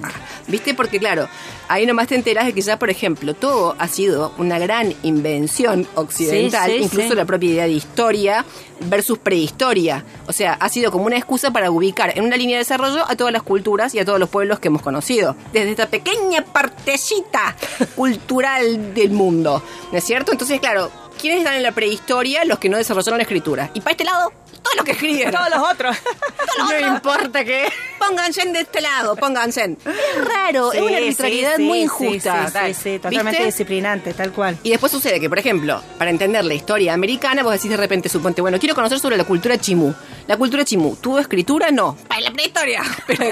¿Viste? 0.48 0.74
Porque, 0.74 1.00
claro, 1.00 1.28
ahí 1.68 1.86
nomás 1.86 2.08
te 2.08 2.16
enteras 2.16 2.46
de 2.46 2.54
que 2.54 2.62
ya, 2.62 2.78
por 2.80 2.90
ejemplo, 2.90 3.34
todo 3.34 3.76
ha 3.80 3.88
sido 3.88 4.34
una 4.38 4.60
gran 4.60 4.94
invención 5.04 5.88
occidental, 5.96 6.70
Sí, 6.70 6.78
sí, 6.78 6.84
incluso 6.84 7.10
sí. 7.10 7.16
la 7.16 7.26
propia 7.26 7.50
idea 7.50 7.64
de 7.66 7.72
historia 7.72 8.43
versus 8.82 9.18
prehistoria. 9.18 10.04
O 10.28 10.34
sea, 10.34 10.54
ha 10.54 10.70
sido 10.70 10.92
como 10.92 11.06
una 11.06 11.18
excusa 11.18 11.52
para 11.52 11.72
ubicar 11.72 12.18
en 12.18 12.24
una 12.26 12.38
línea 12.38 12.56
de 12.56 12.60
desarrollo 12.60 13.10
a 13.10 13.16
todas 13.16 13.34
las 13.34 13.44
culturas 13.44 13.94
y 13.96 14.00
a 14.00 14.06
todos 14.06 14.20
los 14.20 14.30
pueblos 14.30 14.60
que 14.60 14.68
hemos 14.68 14.82
conocido. 14.82 15.36
Desde 15.52 15.72
esta 15.72 15.88
pequeña 15.88 16.44
partecita 16.44 17.56
cultural 17.96 18.94
del 18.94 19.12
mundo. 19.12 19.64
¿No 19.92 19.98
es 19.98 20.04
cierto? 20.04 20.32
Entonces, 20.32 20.60
claro, 20.60 20.92
¿quiénes 21.24 21.40
están 21.40 21.56
en 21.56 21.64
la 21.64 21.72
prehistoria? 21.72 22.44
Los 22.44 22.60
que 22.60 22.68
no 22.68 22.76
desarrollaron 22.76 23.18
la 23.18 23.24
escritura. 23.24 23.70
Y 23.74 23.80
para 23.80 23.92
este 23.92 24.04
lado, 24.04 24.30
todo 24.30 24.62
todo 24.64 24.76
lo 24.78 24.84
que 24.84 24.92
escriben. 24.92 25.32
Todos 25.32 25.50
los 25.50 25.72
otros. 25.72 25.98
No 26.56 26.80
importa 26.96 27.44
qué. 27.44 27.68
Pónganse 27.98 28.46
de 28.46 28.60
este 28.60 28.80
lado, 28.80 29.16
pónganse. 29.16 29.64
Es 29.86 30.26
raro, 30.26 30.72
es 30.72 30.82
una 30.82 30.98
arbitrariedad 30.98 31.56
sí, 31.58 31.64
muy 31.64 31.82
injusta. 31.82 32.48
Sí, 32.48 32.58
sí, 32.68 32.74
sí, 32.84 32.96
totalmente 33.00 33.32
¿Viste? 33.32 33.46
disciplinante, 33.46 34.14
tal 34.14 34.32
cual. 34.32 34.58
Y 34.62 34.70
después 34.70 34.92
sucede 34.92 35.20
que, 35.20 35.30
por 35.30 35.40
ejemplo, 35.40 35.82
para 35.98 36.12
entender 36.12 36.46
la 36.46 36.54
historia 36.54 36.94
americana, 36.94 37.42
vos 37.42 37.54
decís 37.54 37.72
de 37.72 37.78
repente, 37.78 38.08
suponte, 38.10 38.42
bueno, 38.42 38.60
quiero 38.60 38.76
conocer 38.76 39.00
sobre 39.00 39.18
la 39.18 39.24
cultura 39.24 39.58
chimú. 39.58 39.94
La 40.28 40.38
cultura 40.38 40.64
chimú, 40.64 40.96
¿tuvo 40.96 41.18
escritura? 41.20 41.72
No. 41.72 41.96
Para 42.08 42.22
la 42.22 42.32
prehistoria. 42.32 42.84
Pero, 43.08 43.26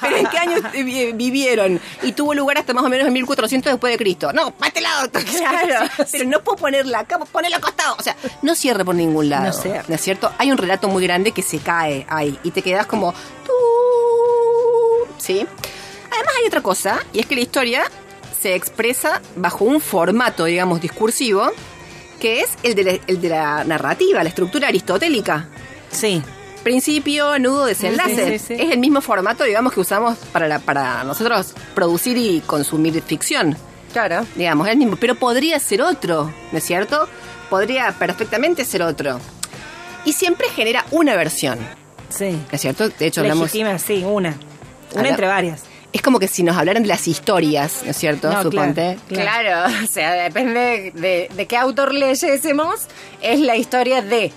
pero 0.00 0.16
¿en 0.16 0.26
qué 0.26 0.38
años 0.38 0.60
vi- 0.72 1.12
vivieron? 1.12 1.80
Y 2.02 2.12
tuvo 2.12 2.34
lugar 2.34 2.58
hasta 2.58 2.74
más 2.74 2.84
o 2.84 2.88
menos 2.88 3.06
en 3.06 3.12
1400 3.12 3.72
después 3.74 3.92
de 3.92 3.98
Cristo. 3.98 4.32
No, 4.32 4.50
para 4.50 4.68
este 4.68 4.80
lado. 4.80 5.08
Claro. 5.10 5.90
Pero 6.12 6.24
no 6.26 6.42
puedo 6.42 6.56
ponerla 6.58 7.00
acá, 7.00 7.18
ponerla 7.32 7.56
al 7.56 7.62
costado. 7.62 7.96
O 7.98 8.02
sea, 8.02 8.16
no 8.42 8.54
cierra 8.54 8.84
por 8.84 8.94
ningún 8.94 9.28
lado. 9.28 9.46
No 9.46 9.52
cierra. 9.52 9.84
¿No 9.88 9.94
es 9.94 10.00
cierto? 10.00 10.32
Hay 10.38 10.50
un 10.50 10.58
relato 10.58 10.88
muy 10.88 11.02
grande 11.02 11.32
que 11.32 11.42
se 11.42 11.58
cae 11.58 12.06
ahí 12.08 12.38
y 12.42 12.50
te 12.50 12.62
quedas 12.62 12.86
como... 12.86 13.12
tú, 13.44 13.52
¿Sí? 15.18 15.46
Además 16.12 16.32
hay 16.40 16.46
otra 16.46 16.60
cosa, 16.62 17.00
y 17.12 17.20
es 17.20 17.26
que 17.26 17.34
la 17.34 17.40
historia 17.42 17.84
se 18.40 18.54
expresa 18.54 19.20
bajo 19.34 19.64
un 19.64 19.80
formato, 19.80 20.44
digamos, 20.44 20.80
discursivo, 20.80 21.50
que 22.20 22.40
es 22.40 22.50
el 22.62 22.74
de 22.74 22.84
la, 22.84 22.90
el 23.06 23.20
de 23.20 23.28
la 23.28 23.64
narrativa, 23.64 24.22
la 24.22 24.28
estructura 24.28 24.68
aristotélica. 24.68 25.48
Sí. 25.90 26.22
Principio, 26.62 27.38
nudo, 27.38 27.66
desenlace. 27.66 28.38
Sí, 28.38 28.38
sí, 28.38 28.54
sí. 28.56 28.62
Es 28.62 28.70
el 28.72 28.78
mismo 28.78 29.00
formato, 29.00 29.44
digamos, 29.44 29.72
que 29.72 29.80
usamos 29.80 30.16
para, 30.32 30.48
la- 30.48 30.58
para 30.58 31.04
nosotros 31.04 31.54
producir 31.74 32.16
y 32.16 32.40
consumir 32.40 33.00
ficción. 33.02 33.56
Claro. 33.92 34.26
Digamos, 34.34 34.66
es 34.66 34.72
el 34.72 34.78
mismo. 34.78 34.96
Pero 34.96 35.14
podría 35.14 35.58
ser 35.58 35.82
otro, 35.82 36.32
¿no 36.52 36.58
es 36.58 36.64
cierto? 36.64 37.08
Podría 37.50 37.92
perfectamente 37.92 38.64
ser 38.64 38.82
otro. 38.82 39.20
Y 40.04 40.12
siempre 40.12 40.48
genera 40.48 40.84
una 40.90 41.16
versión, 41.16 41.58
Sí. 42.08 42.30
¿no 42.30 42.46
es 42.52 42.60
cierto? 42.60 42.88
De 42.88 43.06
hecho, 43.06 43.20
hablamos... 43.22 43.44
Legítima, 43.52 43.78
sí, 43.78 44.04
una. 44.04 44.30
Una 44.92 45.00
Habla- 45.00 45.08
entre 45.10 45.26
varias. 45.26 45.62
Es 45.92 46.02
como 46.02 46.18
que 46.18 46.28
si 46.28 46.42
nos 46.42 46.56
hablaran 46.56 46.82
de 46.82 46.88
las 46.88 47.08
historias, 47.08 47.80
¿no 47.84 47.90
es 47.90 47.96
cierto? 47.96 48.30
No, 48.30 48.42
Suponte. 48.42 48.98
Claro. 49.08 49.72
o 49.84 49.86
sea, 49.86 50.12
depende 50.12 50.92
de, 50.94 51.28
de 51.34 51.46
qué 51.46 51.56
autor 51.56 51.94
leyésemos, 51.94 52.82
es 53.22 53.40
la 53.40 53.56
historia 53.56 54.02
de. 54.02 54.30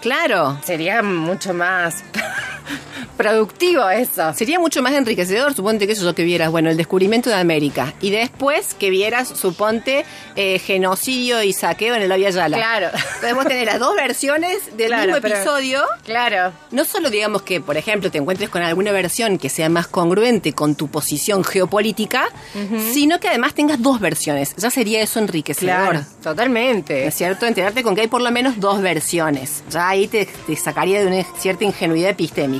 Claro. 0.00 0.58
Sería 0.64 1.02
mucho 1.02 1.52
más 1.54 2.02
productivo 3.16 3.88
eso. 3.90 4.32
Sería 4.34 4.58
mucho 4.58 4.82
más 4.82 4.92
enriquecedor, 4.94 5.54
suponte 5.54 5.86
que 5.86 5.92
eso 5.92 6.04
yo 6.04 6.14
que 6.14 6.24
vieras, 6.24 6.50
bueno, 6.50 6.70
el 6.70 6.76
descubrimiento 6.76 7.30
de 7.30 7.36
América. 7.36 7.94
Y 8.00 8.10
después 8.10 8.74
que 8.74 8.90
vieras, 8.90 9.28
suponte, 9.28 10.04
eh, 10.36 10.58
genocidio 10.58 11.42
y 11.42 11.52
saqueo 11.52 11.94
en 11.94 12.02
el 12.02 12.12
Avia 12.12 12.30
Yala. 12.30 12.56
Claro. 12.56 12.88
Vos 13.34 13.46
tenés 13.46 13.66
las 13.66 13.78
dos 13.78 13.94
versiones 13.96 14.76
del 14.76 14.88
Claro, 14.88 15.06
mismo 15.12 15.20
pero- 15.22 15.36
episodio. 15.36 15.82
Claro. 16.04 16.52
No 16.70 16.84
solo 16.84 17.10
digamos 17.10 17.42
que, 17.42 17.60
por 17.60 17.76
ejemplo, 17.76 18.10
te 18.10 18.18
encuentres 18.18 18.50
con 18.50 18.62
alguna 18.62 18.92
versión 18.92 19.38
que 19.38 19.48
sea 19.48 19.68
más 19.68 19.86
congruente 19.86 20.52
con 20.52 20.74
tu 20.74 20.88
posición 20.88 21.44
geopolítica, 21.44 22.26
sino 22.92 23.20
que 23.20 23.28
además 23.28 23.54
tengas 23.54 23.80
dos 23.80 24.00
versiones. 24.00 24.54
Ya 24.56 24.70
sería 24.70 25.00
eso 25.02 25.18
enriquecedor. 25.18 25.74
Claro. 25.90 25.98
¿No 26.00 26.22
Totalmente. 26.22 27.06
es 27.06 27.14
cierto? 27.14 27.46
Enterarte 27.46 27.82
con 27.82 27.94
que 27.94 28.02
hay 28.02 28.06
por 28.08 28.22
lo 28.22 28.30
menos 28.30 28.58
dos 28.60 28.80
versiones. 28.82 29.62
Ya 29.70 29.88
ahí 29.88 30.06
te, 30.08 30.26
te 30.46 30.56
sacaría 30.56 31.00
de 31.00 31.06
una 31.06 31.24
cierta 31.38 31.64
ingenuidad 31.64 32.10
epistémica. 32.10 32.53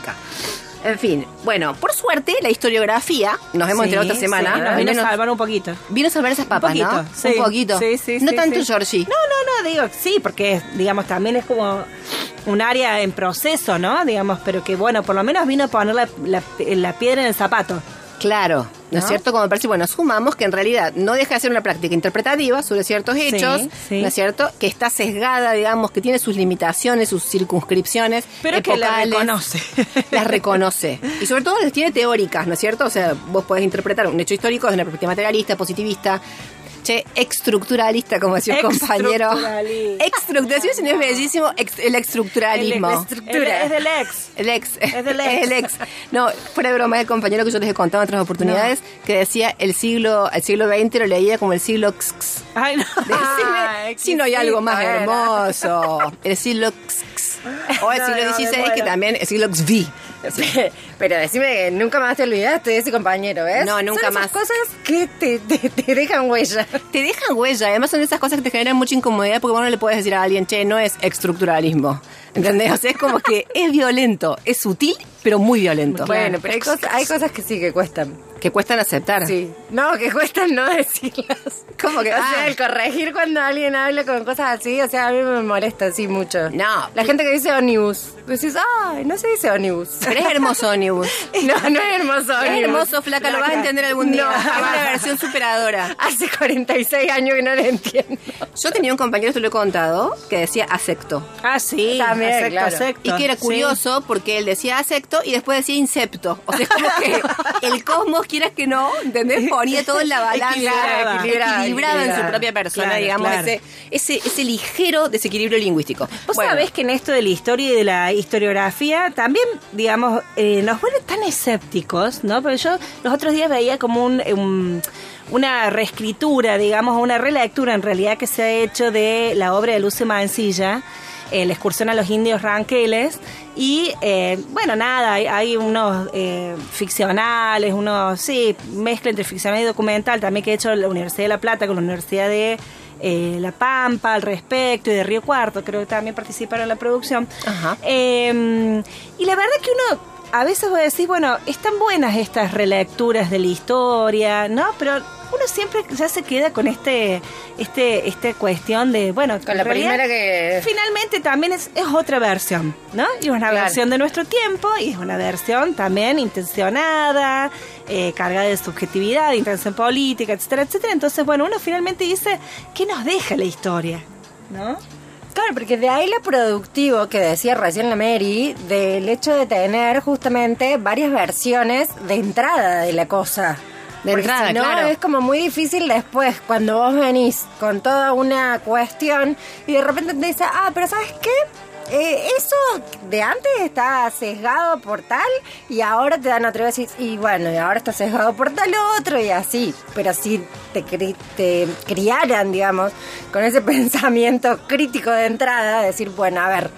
En 0.84 0.98
fin, 0.98 1.26
bueno, 1.44 1.74
por 1.76 1.94
suerte 1.94 2.36
la 2.42 2.50
historiografía, 2.50 3.38
nos 3.54 3.70
hemos 3.70 3.84
Sí, 3.84 3.94
enterado 3.94 4.06
esta 4.06 4.20
semana, 4.20 4.54
sí, 4.54 4.60
nos 4.60 4.68
al 4.70 4.76
vino 4.76 4.90
a 4.90 4.94
salvar 4.94 5.30
un 5.30 5.38
poquito. 5.38 5.74
vino 5.88 6.08
a 6.08 6.10
salvar 6.10 6.32
esas 6.32 6.44
papas, 6.44 6.74
un 6.74 6.78
poquito, 6.80 7.02
¿no? 7.02 7.08
sí. 7.14 7.28
Un 7.38 7.44
poquito. 7.44 7.78
Sí, 7.78 7.96
sí, 7.98 8.18
no 8.20 8.32
tanto. 8.34 8.62
Georgie. 8.62 8.98
No, 9.00 9.06
no, 9.06 9.62
no, 9.62 9.68
digo, 9.70 9.84
sí, 9.98 10.18
porque, 10.22 10.60
digamos, 10.74 11.06
también 11.06 11.36
es 11.36 11.46
como 11.46 11.82
un 12.44 12.60
área 12.60 13.00
en 13.00 13.12
proceso, 13.12 13.78
¿no? 13.78 14.04
Digamos, 14.04 14.40
pero 14.44 14.62
que, 14.62 14.76
bueno, 14.76 15.02
por 15.02 15.14
lo 15.14 15.24
menos 15.24 15.46
vino 15.46 15.64
a 15.64 15.68
poner 15.68 15.94
la, 15.94 16.06
la- 16.26 16.42
la 16.58 16.92
piedra 16.98 17.22
en 17.22 17.28
el 17.28 17.34
zapato. 17.34 17.82
Claro, 18.20 18.66
¿no, 18.94 19.00
es 19.00 19.06
cierto? 19.06 19.32
Como 19.32 19.44
me 19.44 19.48
parece, 19.48 19.66
bueno, 19.66 19.86
sumamos 19.86 20.36
que 20.36 20.44
en 20.44 20.52
realidad 20.52 20.92
no 20.94 21.14
deja 21.14 21.34
de 21.34 21.40
ser 21.40 21.50
una 21.50 21.62
práctica 21.62 21.94
interpretativa 21.94 22.62
sobre 22.62 22.84
ciertos 22.84 23.16
hechos, 23.16 23.62
sí. 23.88 24.00
¿no 24.00 24.08
es 24.08 24.14
cierto? 24.14 24.50
Que 24.58 24.66
está 24.66 24.90
sesgada, 24.90 25.52
digamos, 25.52 25.90
que 25.90 26.00
tiene 26.00 26.18
sus 26.18 26.36
limitaciones, 26.36 27.08
sus 27.08 27.24
circunscripciones. 27.24 28.24
Pero 28.42 28.62
que 28.62 28.76
la 28.76 29.02
epocales. 29.02 29.10
reconoce. 29.14 29.62
Las 30.10 30.26
reconoce. 30.26 31.00
Y 31.20 31.26
sobre 31.26 31.42
todo 31.42 31.60
las 31.60 31.72
tiene 31.72 31.92
teóricas, 31.92 32.46
¿no 32.46 32.54
es 32.54 32.60
cierto? 32.60 32.84
O 32.84 32.90
sea, 32.90 33.14
vos 33.28 33.44
podés 33.44 33.64
interpretar 33.64 34.06
un 34.06 34.18
hecho 34.20 34.34
histórico 34.34 34.66
desde 34.66 34.76
una 34.76 34.84
perspectiva 34.84 35.10
materialista, 35.12 35.56
positivista, 35.56 36.20
che, 36.84 37.04
estructuralista, 37.16 38.20
como 38.20 38.36
decía 38.36 38.54
un 38.56 38.60
compañero. 38.70 39.30
Exstructuración 39.98 40.86
es 40.86 40.98
bellísimo, 40.98 41.50
ex- 41.56 41.78
el 41.80 41.94
exstructuralismo. 41.94 42.90
Es 42.90 43.08
de- 43.24 43.62
es 43.64 43.70
del 43.70 43.86
ex. 43.86 44.28
El 44.36 44.48
ex. 44.48 44.70
Es 44.80 45.04
del 45.04 45.20
ex. 45.20 45.42
el 45.42 45.52
ex. 45.52 45.72
No, 46.12 46.28
fuera 46.54 46.70
de 46.70 46.76
broma, 46.76 47.00
el 47.00 47.06
compañero 47.06 47.44
que 47.44 47.50
yo 47.50 47.58
les 47.58 47.70
he 47.70 47.74
contado 47.74 48.02
en 48.02 48.08
otras 48.08 48.22
oportunidades, 48.22 48.80
que 49.04 49.16
decía 49.18 49.54
el 49.58 49.74
siglo, 49.74 50.30
el 50.30 50.42
siglo 50.42 50.68
XX 50.68 50.94
lo 51.00 51.06
leía 51.06 51.38
como 51.38 51.52
el 51.52 51.60
siglo 51.60 51.90
XX. 51.98 52.42
Ay, 52.54 52.76
no. 52.76 52.84
Ay, 53.68 53.96
si 53.98 54.14
no 54.14 54.24
hay 54.24 54.34
algo 54.34 54.60
más 54.60 54.80
era. 54.80 55.02
hermoso. 55.02 56.12
El 56.22 56.36
siglo 56.36 56.68
XX. 56.70 57.82
O 57.82 57.92
el 57.92 57.98
No, 57.98 58.06
siglo 58.06 58.24
no, 58.24 58.34
XVI, 58.36 58.50
que 58.52 58.58
muero. 58.60 58.84
también 58.84 59.16
el 59.20 59.26
siglo 59.26 59.48
XVI. 59.54 59.88
Pero 60.98 61.16
decime 61.16 61.46
que 61.46 61.70
nunca 61.70 61.98
más 62.00 62.16
te 62.16 62.22
olvidaste 62.22 62.70
de 62.70 62.78
ese 62.78 62.92
compañero, 62.92 63.44
¿ves? 63.44 63.66
No, 63.66 63.82
nunca 63.82 64.02
Son 64.02 64.10
esas 64.12 64.14
más. 64.14 64.30
cosas 64.30 64.56
que 64.84 65.08
te, 65.18 65.38
te, 65.40 65.68
te 65.70 65.94
dejan 65.94 66.30
huella. 66.30 66.66
Te 66.92 67.02
dejan 67.02 67.36
huella, 67.36 67.68
además 67.68 67.90
son 67.90 68.00
esas 68.00 68.20
cosas 68.20 68.38
que 68.38 68.44
te 68.44 68.50
generan 68.50 68.76
mucha 68.76 68.94
incomodidad 68.94 69.40
porque 69.40 69.52
vos 69.52 69.62
no 69.62 69.68
le 69.70 69.78
puedes 69.78 69.98
decir 69.98 70.14
a 70.14 70.22
alguien, 70.22 70.46
che, 70.46 70.64
no 70.64 70.78
es 70.78 70.94
estructuralismo. 71.00 72.00
¿Entendés? 72.34 72.72
O 72.72 72.76
sea, 72.76 72.90
es 72.90 72.96
como 72.96 73.18
que 73.20 73.46
es 73.54 73.72
violento, 73.72 74.36
es 74.44 74.58
sutil, 74.58 74.94
pero 75.22 75.38
muy 75.38 75.60
violento. 75.60 76.06
Bueno, 76.06 76.38
pero 76.40 76.54
hay 76.54 76.60
cosas, 76.60 76.80
hay 76.92 77.06
cosas 77.06 77.30
que 77.32 77.42
sí 77.42 77.60
que 77.60 77.72
cuestan. 77.72 78.16
Que 78.44 78.50
cuestan 78.50 78.78
aceptar. 78.78 79.26
Sí. 79.26 79.50
No, 79.70 79.96
que 79.96 80.12
cuestan 80.12 80.54
no 80.54 80.66
decirlas. 80.76 81.64
¿Cómo 81.80 82.02
que? 82.02 82.12
O 82.12 82.14
Ah. 82.14 82.30
sea, 82.34 82.46
el 82.46 82.56
corregir 82.56 83.14
cuando 83.14 83.40
alguien 83.40 83.74
habla 83.74 84.04
con 84.04 84.22
cosas 84.26 84.60
así, 84.60 84.82
o 84.82 84.86
sea, 84.88 85.06
a 85.06 85.12
mí 85.12 85.22
me 85.22 85.40
molesta 85.42 85.86
así 85.86 86.06
mucho. 86.08 86.50
No. 86.50 86.90
La 86.94 87.04
gente 87.06 87.24
que 87.24 87.30
dice 87.30 87.50
ónibus. 87.54 88.10
Decís, 88.26 88.54
ay, 88.84 89.04
no 89.06 89.16
se 89.16 89.28
dice 89.28 89.50
ónibus. 89.50 89.88
Pero 90.04 90.20
es 90.20 90.26
hermoso 90.26 90.68
ónibus. 90.68 91.08
No, 91.42 91.54
no 91.70 91.80
es 91.80 92.00
hermoso 92.00 92.32
Es 92.32 92.38
ónibus. 92.50 92.64
hermoso, 92.64 93.02
flaca, 93.02 93.30
lo 93.30 93.40
vas 93.40 93.48
a 93.50 93.54
entender 93.54 93.84
algún 93.86 94.12
día. 94.12 94.24
No, 94.26 94.30
es 94.32 94.44
una 94.44 94.90
versión 94.90 95.18
superadora. 95.18 95.96
Hace 95.98 96.28
46 96.28 97.10
años 97.10 97.36
que 97.36 97.42
no 97.42 97.54
lo 97.54 97.62
entiendo. 97.62 98.16
Yo 98.62 98.70
tenía 98.72 98.92
un 98.92 98.98
compañero, 98.98 99.32
te 99.32 99.40
lo 99.40 99.48
he 99.48 99.50
contado, 99.50 100.14
que 100.28 100.36
decía 100.38 100.66
acepto. 100.70 101.26
Ah, 101.42 101.58
sí. 101.58 101.96
También, 101.98 102.30
acepto, 102.32 102.50
claro. 102.50 102.66
acepto. 102.76 103.00
Y 103.10 103.16
que 103.16 103.24
era 103.24 103.34
Sí. 103.36 103.40
curioso 103.40 104.02
porque 104.06 104.36
él 104.38 104.44
decía 104.44 104.76
acepto 104.78 105.20
y 105.24 105.32
después 105.32 105.58
decía 105.60 105.76
incepto. 105.76 106.38
O 106.44 106.52
sea, 106.52 106.62
es 106.64 106.68
como 106.68 106.88
que 107.02 107.22
el 107.66 107.84
cosmos, 107.84 108.26
quieras 108.34 108.52
que 108.56 108.66
no, 108.66 108.90
¿entendés? 109.04 109.48
Ponía 109.48 109.84
todo 109.84 110.00
en 110.00 110.08
la 110.08 110.20
balanza, 110.30 110.50
Equilibraba, 110.54 111.14
equilibraba, 111.16 111.56
equilibraba, 111.62 112.04
en 112.04 112.14
su 112.16 112.20
propia 112.26 112.52
persona, 112.52 112.86
Claro, 112.88 113.02
digamos, 113.02 113.28
claro. 113.28 113.46
Ese, 113.48 113.60
ese, 113.90 114.16
ese 114.16 114.44
ligero 114.44 115.08
desequilibrio 115.08 115.58
lingüístico. 115.58 116.08
Vos 116.26 116.36
Bueno, 116.36 116.50
sabés 116.50 116.70
que 116.72 116.80
en 116.80 116.90
esto 116.90 117.12
de 117.12 117.22
la 117.22 117.28
historia 117.28 117.68
y 117.70 117.74
de 117.76 117.84
la 117.84 118.12
historiografía 118.12 119.12
también, 119.14 119.46
digamos, 119.72 120.22
eh, 120.36 120.62
nos 120.64 120.80
vuelve 120.80 121.00
tan 121.06 121.22
escépticos, 121.22 122.24
¿no? 122.24 122.42
Porque 122.42 122.56
yo 122.58 122.76
los 123.02 123.14
otros 123.14 123.32
días 123.32 123.48
veía 123.48 123.78
como 123.78 124.04
un, 124.04 124.20
un- 124.36 124.82
una 125.30 125.70
reescritura, 125.70 126.58
digamos, 126.58 127.00
una 127.00 127.16
relectura 127.18 127.72
en 127.74 127.82
realidad 127.82 128.18
que 128.18 128.26
se 128.26 128.42
ha 128.42 128.50
hecho 128.50 128.90
de 128.90 129.32
la 129.36 129.54
obra 129.54 129.72
de 129.72 129.80
Luce 129.80 130.04
Mancilla, 130.04 130.82
eh, 131.30 131.44
La 131.46 131.52
excursión 131.52 131.88
a 131.88 131.94
los 131.94 132.10
indios 132.10 132.42
ranqueles. 132.42 133.20
Y 133.56 133.92
eh, 134.00 134.38
bueno, 134.50 134.74
nada, 134.76 135.14
hay, 135.14 135.26
hay 135.26 135.56
unos 135.56 136.08
eh, 136.12 136.56
ficcionales, 136.72 137.72
unos, 137.72 138.20
sí, 138.20 138.56
mezcla 138.72 139.10
entre 139.10 139.24
ficcional 139.24 139.60
y 139.60 139.64
documental, 139.64 140.20
también 140.20 140.44
que 140.44 140.50
ha 140.50 140.54
hecho 140.54 140.74
la 140.74 140.88
Universidad 140.88 141.24
de 141.24 141.28
La 141.28 141.38
Plata 141.38 141.66
con 141.66 141.76
la 141.76 141.82
Universidad 141.82 142.28
de 142.28 142.58
eh, 143.00 143.38
La 143.40 143.52
Pampa 143.52 144.14
al 144.14 144.22
respecto 144.22 144.90
y 144.90 144.94
de 144.94 145.04
Río 145.04 145.22
Cuarto, 145.22 145.62
creo 145.62 145.80
que 145.80 145.86
también 145.86 146.14
participaron 146.14 146.62
en 146.64 146.68
la 146.68 146.76
producción. 146.76 147.28
Ajá. 147.46 147.76
Eh, 147.82 148.82
y 149.18 149.24
la 149.24 149.36
verdad 149.36 149.52
que 149.62 149.70
uno 149.70 150.13
a 150.36 150.42
veces 150.44 150.72
va 150.72 150.78
a 150.78 150.82
decir, 150.82 151.06
bueno, 151.06 151.38
están 151.46 151.78
buenas 151.78 152.16
estas 152.16 152.52
relecturas 152.52 153.30
de 153.30 153.38
la 153.38 153.46
historia, 153.46 154.48
¿no? 154.48 154.64
Pero 154.80 154.96
uno 154.96 155.46
siempre 155.46 155.82
ya 155.96 156.08
se 156.08 156.22
queda 156.22 156.52
con 156.52 156.66
este, 156.66 157.22
este, 157.56 158.08
esta 158.08 158.34
cuestión 158.34 158.90
de, 158.90 159.12
bueno, 159.12 159.38
Con 159.46 159.56
la 159.56 159.62
realidad, 159.62 159.90
primera 159.90 160.06
que- 160.08 160.60
Finalmente 160.64 161.20
también 161.20 161.52
es, 161.52 161.70
es 161.76 161.86
otra 161.86 162.18
versión, 162.18 162.74
¿no? 162.94 163.06
Y 163.20 163.26
es 163.26 163.30
una 163.30 163.38
Claro. 163.50 163.54
versión 163.64 163.90
de 163.90 163.98
nuestro 163.98 164.24
tiempo 164.24 164.68
y 164.80 164.90
es 164.90 164.96
una 164.96 165.16
versión 165.16 165.74
también 165.74 166.18
intencionada, 166.18 167.50
eh, 167.88 168.12
cargada 168.16 168.46
de 168.48 168.56
subjetividad, 168.56 169.30
de 169.30 169.36
intención 169.36 169.74
política, 169.74 170.32
etcétera, 170.32 170.62
etcétera. 170.62 170.92
Entonces, 170.92 171.24
bueno, 171.24 171.44
uno 171.44 171.58
finalmente 171.60 172.02
dice, 172.04 172.38
¿qué 172.74 172.86
nos 172.86 173.04
deja 173.04 173.36
la 173.36 173.44
historia? 173.44 174.00
¿No? 174.50 174.76
Claro, 175.34 175.52
porque 175.52 175.76
de 175.76 175.88
ahí 175.88 176.08
lo 176.08 176.22
productivo 176.22 177.08
que 177.08 177.18
decía 177.18 177.56
recién 177.56 177.90
la 177.90 177.96
Mary, 177.96 178.54
del 178.68 179.08
hecho 179.08 179.34
de 179.34 179.46
tener 179.46 180.00
justamente 180.00 180.76
varias 180.76 181.10
versiones 181.10 181.88
de 182.06 182.14
entrada 182.14 182.82
de 182.82 182.92
la 182.92 183.06
cosa. 183.06 183.58
De 184.04 184.12
Porque 184.12 184.20
entrada, 184.22 184.48
si 184.48 184.54
no, 184.54 184.60
claro. 184.60 184.86
es 184.86 184.98
como 184.98 185.20
muy 185.20 185.38
difícil 185.38 185.88
después, 185.88 186.40
cuando 186.46 186.78
vos 186.78 186.94
venís 186.94 187.46
con 187.58 187.80
toda 187.80 188.12
una 188.12 188.60
cuestión 188.60 189.36
y 189.66 189.72
de 189.72 189.80
repente 189.80 190.14
te 190.14 190.26
dice, 190.26 190.44
ah, 190.44 190.70
pero 190.74 190.86
¿sabes 190.86 191.12
qué? 191.20 191.30
Eh, 191.94 192.28
eso 192.36 192.56
de 193.08 193.22
antes 193.22 193.52
está 193.60 194.10
sesgado 194.10 194.80
por 194.80 195.02
tal 195.02 195.20
y 195.68 195.80
ahora 195.80 196.18
te 196.18 196.28
dan 196.28 196.44
otra 196.44 196.64
vez 196.64 196.80
y, 196.98 197.16
bueno, 197.16 197.52
y 197.52 197.56
ahora 197.56 197.78
está 197.78 197.92
sesgado 197.92 198.32
por 198.34 198.50
tal 198.50 198.72
otro 198.98 199.20
y 199.20 199.30
así. 199.30 199.74
Pero 199.94 200.12
si 200.14 200.44
te, 200.72 200.84
cri- 200.84 201.16
te 201.36 201.68
criaran, 201.86 202.52
digamos, 202.52 202.92
con 203.32 203.44
ese 203.44 203.60
pensamiento 203.74 204.58
crítico 204.66 205.10
de 205.10 205.26
entrada, 205.26 205.82
decir, 205.82 206.10
bueno, 206.10 206.40
a 206.40 206.48
ver, 206.48 206.70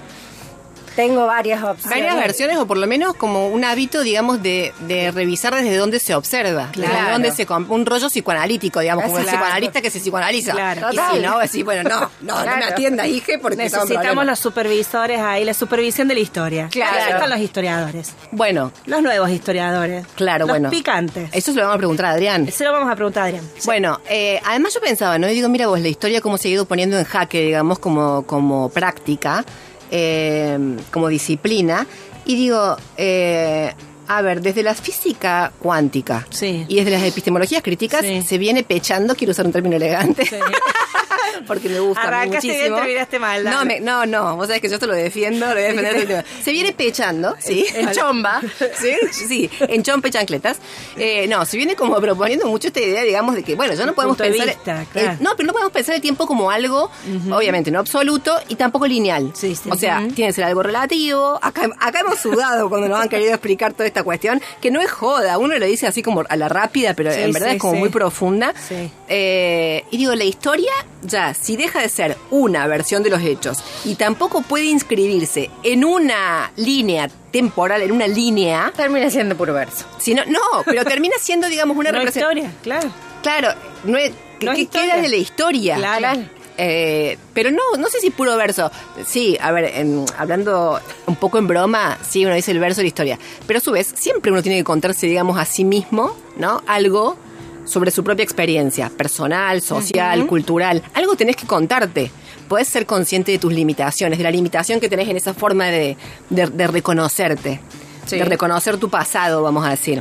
tengo 0.97 1.27
varias 1.27 1.63
opciones. 1.63 1.91
Varias 1.91 2.17
versiones 2.17 2.57
o 2.57 2.67
por 2.67 2.79
lo 2.79 2.87
menos 2.87 3.15
como 3.15 3.49
un 3.49 3.65
hábito, 3.65 4.01
digamos, 4.01 4.43
de, 4.43 4.73
de 4.81 5.11
revisar 5.13 5.55
desde 5.55 5.77
dónde 5.77 6.01
se 6.01 6.15
observa, 6.15 6.71
Claro. 6.73 6.93
desde 6.95 7.11
dónde 7.13 7.33
se 7.33 7.47
un 7.69 7.87
rollo 7.87 8.09
psicoanalítico, 8.09 8.81
digamos, 8.81 9.05
como 9.05 9.19
el 9.19 9.25
Claro. 9.25 9.39
psicoanalista 9.39 9.81
que 9.83 9.91
se 9.91 10.01
psicoanaliza. 10.01 10.53
Claro. 10.53 10.81
Y 10.91 10.97
Total. 10.97 11.15
si 11.17 11.21
no, 11.23 11.39
decir, 11.39 11.65
bueno, 11.65 11.89
no, 11.89 12.11
no, 12.23 12.45
no 12.45 12.57
me 12.57 12.65
atienda, 12.65 13.07
hije, 13.07 13.39
porque 13.39 13.57
Necesitamos 13.59 14.25
los 14.27 14.39
supervisores 14.39 15.21
ahí, 15.21 15.45
la 15.45 15.55
supervisión 15.55 16.09
de 16.09 16.15
la 16.15 16.21
historia. 16.21 16.69
Claro. 16.71 16.97
Ahí 16.97 17.13
están 17.13 17.31
los 17.31 17.39
historiadores. 17.41 18.13
Bueno, 18.33 18.73
Los 18.87 19.03
nuevos 19.03 19.31
historiadores. 19.31 20.07
claro, 20.17 20.47
los 20.47 20.49
bueno. 20.49 20.71
picantes. 20.71 21.29
Eso 21.33 21.53
se 21.53 21.59
lo 21.59 21.63
vamos 21.65 21.75
a 21.75 21.79
preguntar 21.79 22.07
a 22.07 22.11
Adrián. 22.13 22.51
Se 22.51 22.65
lo 22.65 22.73
vamos 22.73 22.91
a 22.91 22.95
preguntar 22.97 23.25
a 23.25 23.27
Adrián. 23.27 23.45
Bueno, 23.65 24.01
eh, 24.09 24.41
además 24.45 24.73
yo 24.75 24.81
pensaba, 24.81 25.19
¿no? 25.19 25.29
Y 25.29 25.35
digo, 25.35 25.49
mira 25.49 25.67
vos, 25.67 25.79
la 25.81 25.89
historia 25.89 26.21
cómo 26.21 26.39
se 26.39 26.49
ha 26.49 26.51
ido 26.53 26.65
poniendo 26.67 26.99
en 26.99 27.05
jaque, 27.05 27.41
digamos, 27.43 27.79
como, 27.79 28.23
como 28.27 28.69
práctica, 28.71 29.45
eh, 29.91 30.59
como 30.91 31.09
disciplina. 31.09 31.87
Y 32.25 32.35
digo, 32.35 32.77
eh, 32.97 33.73
a 34.09 34.23
ver, 34.23 34.41
desde 34.41 34.63
la 34.63 34.75
física 34.75 35.53
cuántica 35.59 36.27
Sí. 36.31 36.65
y 36.69 36.77
desde 36.77 36.91
las 36.93 37.03
epistemologías 37.03 37.63
críticas 37.63 38.03
Sí. 38.03 38.23
se 38.23 38.39
viene 38.39 38.63
pechando, 38.65 39.15
quiero 39.15 39.31
usar 39.33 39.47
un 39.47 39.53
término 39.53 39.77
elegante, 39.77 40.25
Sí. 40.27 40.37
porque 41.47 41.69
me 41.69 41.81
gusta 41.81 42.03
Arrancaste 42.03 42.47
bien, 42.47 42.57
muchísimo. 42.59 42.77
terminaste 42.79 43.19
mal, 43.19 43.45
No, 43.45 43.65
me- 43.65 43.81
no, 43.81 44.07
no, 44.07 44.37
vos 44.37 44.47
sabés 44.47 44.61
que 44.63 44.69
yo 44.69 44.79
te 44.79 44.87
lo 44.87 44.95
defiendo, 44.95 45.47
lo 45.47 45.55
voy 45.55 45.63
a 45.63 45.73
defender. 45.73 46.25
Se 46.43 46.53
viene 46.53 46.73
pechando, 46.73 47.37
sí, 47.39 47.67
en 47.75 47.91
chomba, 47.93 48.41
sí, 48.79 48.95
sí, 49.13 49.51
en 49.61 49.83
chompa 49.83 50.09
y 50.09 50.11
chancletas. 50.11 50.59
Eh, 50.97 51.27
no, 51.29 51.45
se 51.45 51.57
viene 51.57 51.75
como 51.77 51.97
proponiendo 52.01 52.47
mucho 52.47 52.69
esta 52.69 52.81
idea, 52.81 53.03
digamos, 53.03 53.35
de 53.35 53.43
que, 53.43 53.55
bueno, 53.55 53.75
ya 53.75 53.87
no 53.87 53.95
podemos 53.95 54.17
punto 54.17 54.31
pensar... 54.31 54.47
vista, 54.55 54.87
claro. 54.93 55.17
no, 55.21 55.31
pero 55.37 55.47
no 55.47 55.53
podemos 55.53 55.73
pensar 55.73 55.95
el 55.95 56.01
tiempo 56.01 56.27
como 56.27 56.51
algo, 56.51 56.91
obviamente, 57.31 57.71
no 57.71 57.79
absoluto 57.79 58.39
y 58.49 58.55
tampoco 58.57 58.87
lineal. 58.87 59.33
Sí, 59.35 59.55
sí. 59.55 59.69
O 59.71 59.77
sea, 59.77 59.99
tiene 60.15 60.29
que 60.31 60.33
ser 60.33 60.45
algo 60.45 60.63
relativo. 60.63 61.39
Acá, 61.43 61.69
acá 61.81 62.01
hemos 62.01 62.19
sudado 62.19 62.69
cuando 62.69 62.89
nos 62.89 63.01
han 63.01 63.09
querido 63.09 63.31
explicar 63.33 63.73
toda 63.73 63.87
esta 63.87 64.03
cuestión, 64.03 64.41
que 64.61 64.71
no 64.71 64.81
es 64.81 64.91
joda, 64.91 65.39
uno 65.39 65.59
lo 65.59 65.67
dice 65.67 65.87
así 65.87 66.03
como 66.03 66.23
a 66.29 66.37
la 66.37 66.49
rápida, 66.49 66.95
pero 66.95 67.13
Sí, 67.13 67.21
en 67.21 67.33
verdad 67.33 67.51
sí, 67.51 67.57
es 67.57 67.61
como 67.61 67.75
muy 67.75 67.89
profunda. 67.89 68.53
Sí. 68.69 68.91
Eh, 69.09 69.85
y 69.91 69.97
digo, 69.99 70.15
la 70.15 70.25
historia 70.25 70.73
ya, 71.03 71.16
si 71.35 71.57
deja 71.57 71.81
de 71.81 71.89
ser 71.89 72.17
una 72.31 72.67
versión 72.67 73.03
de 73.03 73.11
los 73.11 73.23
hechos 73.23 73.59
y 73.85 73.95
tampoco 73.97 74.43
puede 74.43 74.65
inscribirse 74.67 75.51
en 75.63 75.85
una 75.85 76.51
línea 76.57 77.09
temporal, 77.31 77.83
en 77.83 77.93
una 77.93 78.07
línea, 78.07 78.73
Termina 78.77 79.11
siendo 79.11 79.37
puro 79.37 79.53
verso. 79.55 79.85
sino, 79.99 80.23
no, 80.27 80.41
pero 80.65 80.85
termina 80.85 81.15
siendo, 81.21 81.49
digamos, 81.49 81.77
una 81.77 81.91
No 81.93 81.99
representación. 81.99 82.39
historia, 82.47 82.61
claro. 82.63 82.91
Claro, 83.23 83.49
no 83.85 83.99
es, 83.99 84.13
No 84.41 84.53
es 84.53 84.57
¿qué 84.57 84.63
historia. 84.63 84.93
queda 84.95 85.03
de 85.03 85.09
la 85.09 85.17
historia? 85.17 85.77
Claro. 85.77 86.21
Eh, 86.59 87.19
pero 87.35 87.51
no, 87.51 87.61
no 87.79 87.89
sé 87.89 88.01
si 88.01 88.09
puro 88.11 88.35
verso. 88.37 88.71
Sí, 89.07 89.37
a 89.43 89.53
ver, 89.53 89.65
en- 89.75 90.07
hablando 90.17 90.81
un 91.07 91.17
poco 91.17 91.37
en 91.39 91.47
broma, 91.47 91.99
sí, 92.09 92.25
uno 92.25 92.35
dice 92.35 92.51
el 92.53 92.59
verso 92.61 92.79
de 92.79 92.85
la 92.85 92.89
historia. 92.89 93.19
Pero 93.47 93.59
a 93.59 93.61
su 93.61 93.73
vez, 93.73 93.93
siempre 93.95 94.33
uno 94.33 94.43
tiene 94.43 94.57
que 94.59 94.65
contarse, 94.65 95.07
digamos, 95.07 95.39
a 95.39 95.45
sí 95.45 95.65
mismo, 95.65 96.17
¿no? 96.39 96.63
Algo 96.67 97.19
sobre 97.67 97.91
su 97.91 98.03
propia 98.03 98.23
experiencia, 98.25 98.89
personal, 98.89 99.61
social, 99.61 100.27
cultural. 100.27 100.83
Algo 100.95 101.15
tenés 101.17 101.37
que 101.37 101.47
contarte. 101.47 102.11
Podés 102.49 102.69
ser 102.69 102.87
consciente 102.87 103.33
de 103.33 103.39
tus 103.39 103.53
limitaciones, 103.53 104.19
de 104.19 104.25
la 104.25 104.31
limitación 104.31 104.81
que 104.81 104.89
tenés 104.89 105.09
en 105.09 105.17
esa 105.17 105.35
forma 105.35 105.67
de, 105.67 105.97
de- 106.31 106.47
de 106.47 106.67
reconocerte, 106.67 107.61
Sí. 108.07 108.17
de 108.19 108.25
reconocer 108.25 108.77
tu 108.79 108.89
pasado, 108.89 109.43
vamos 109.43 109.67
a 109.67 109.71
decir. 109.71 110.01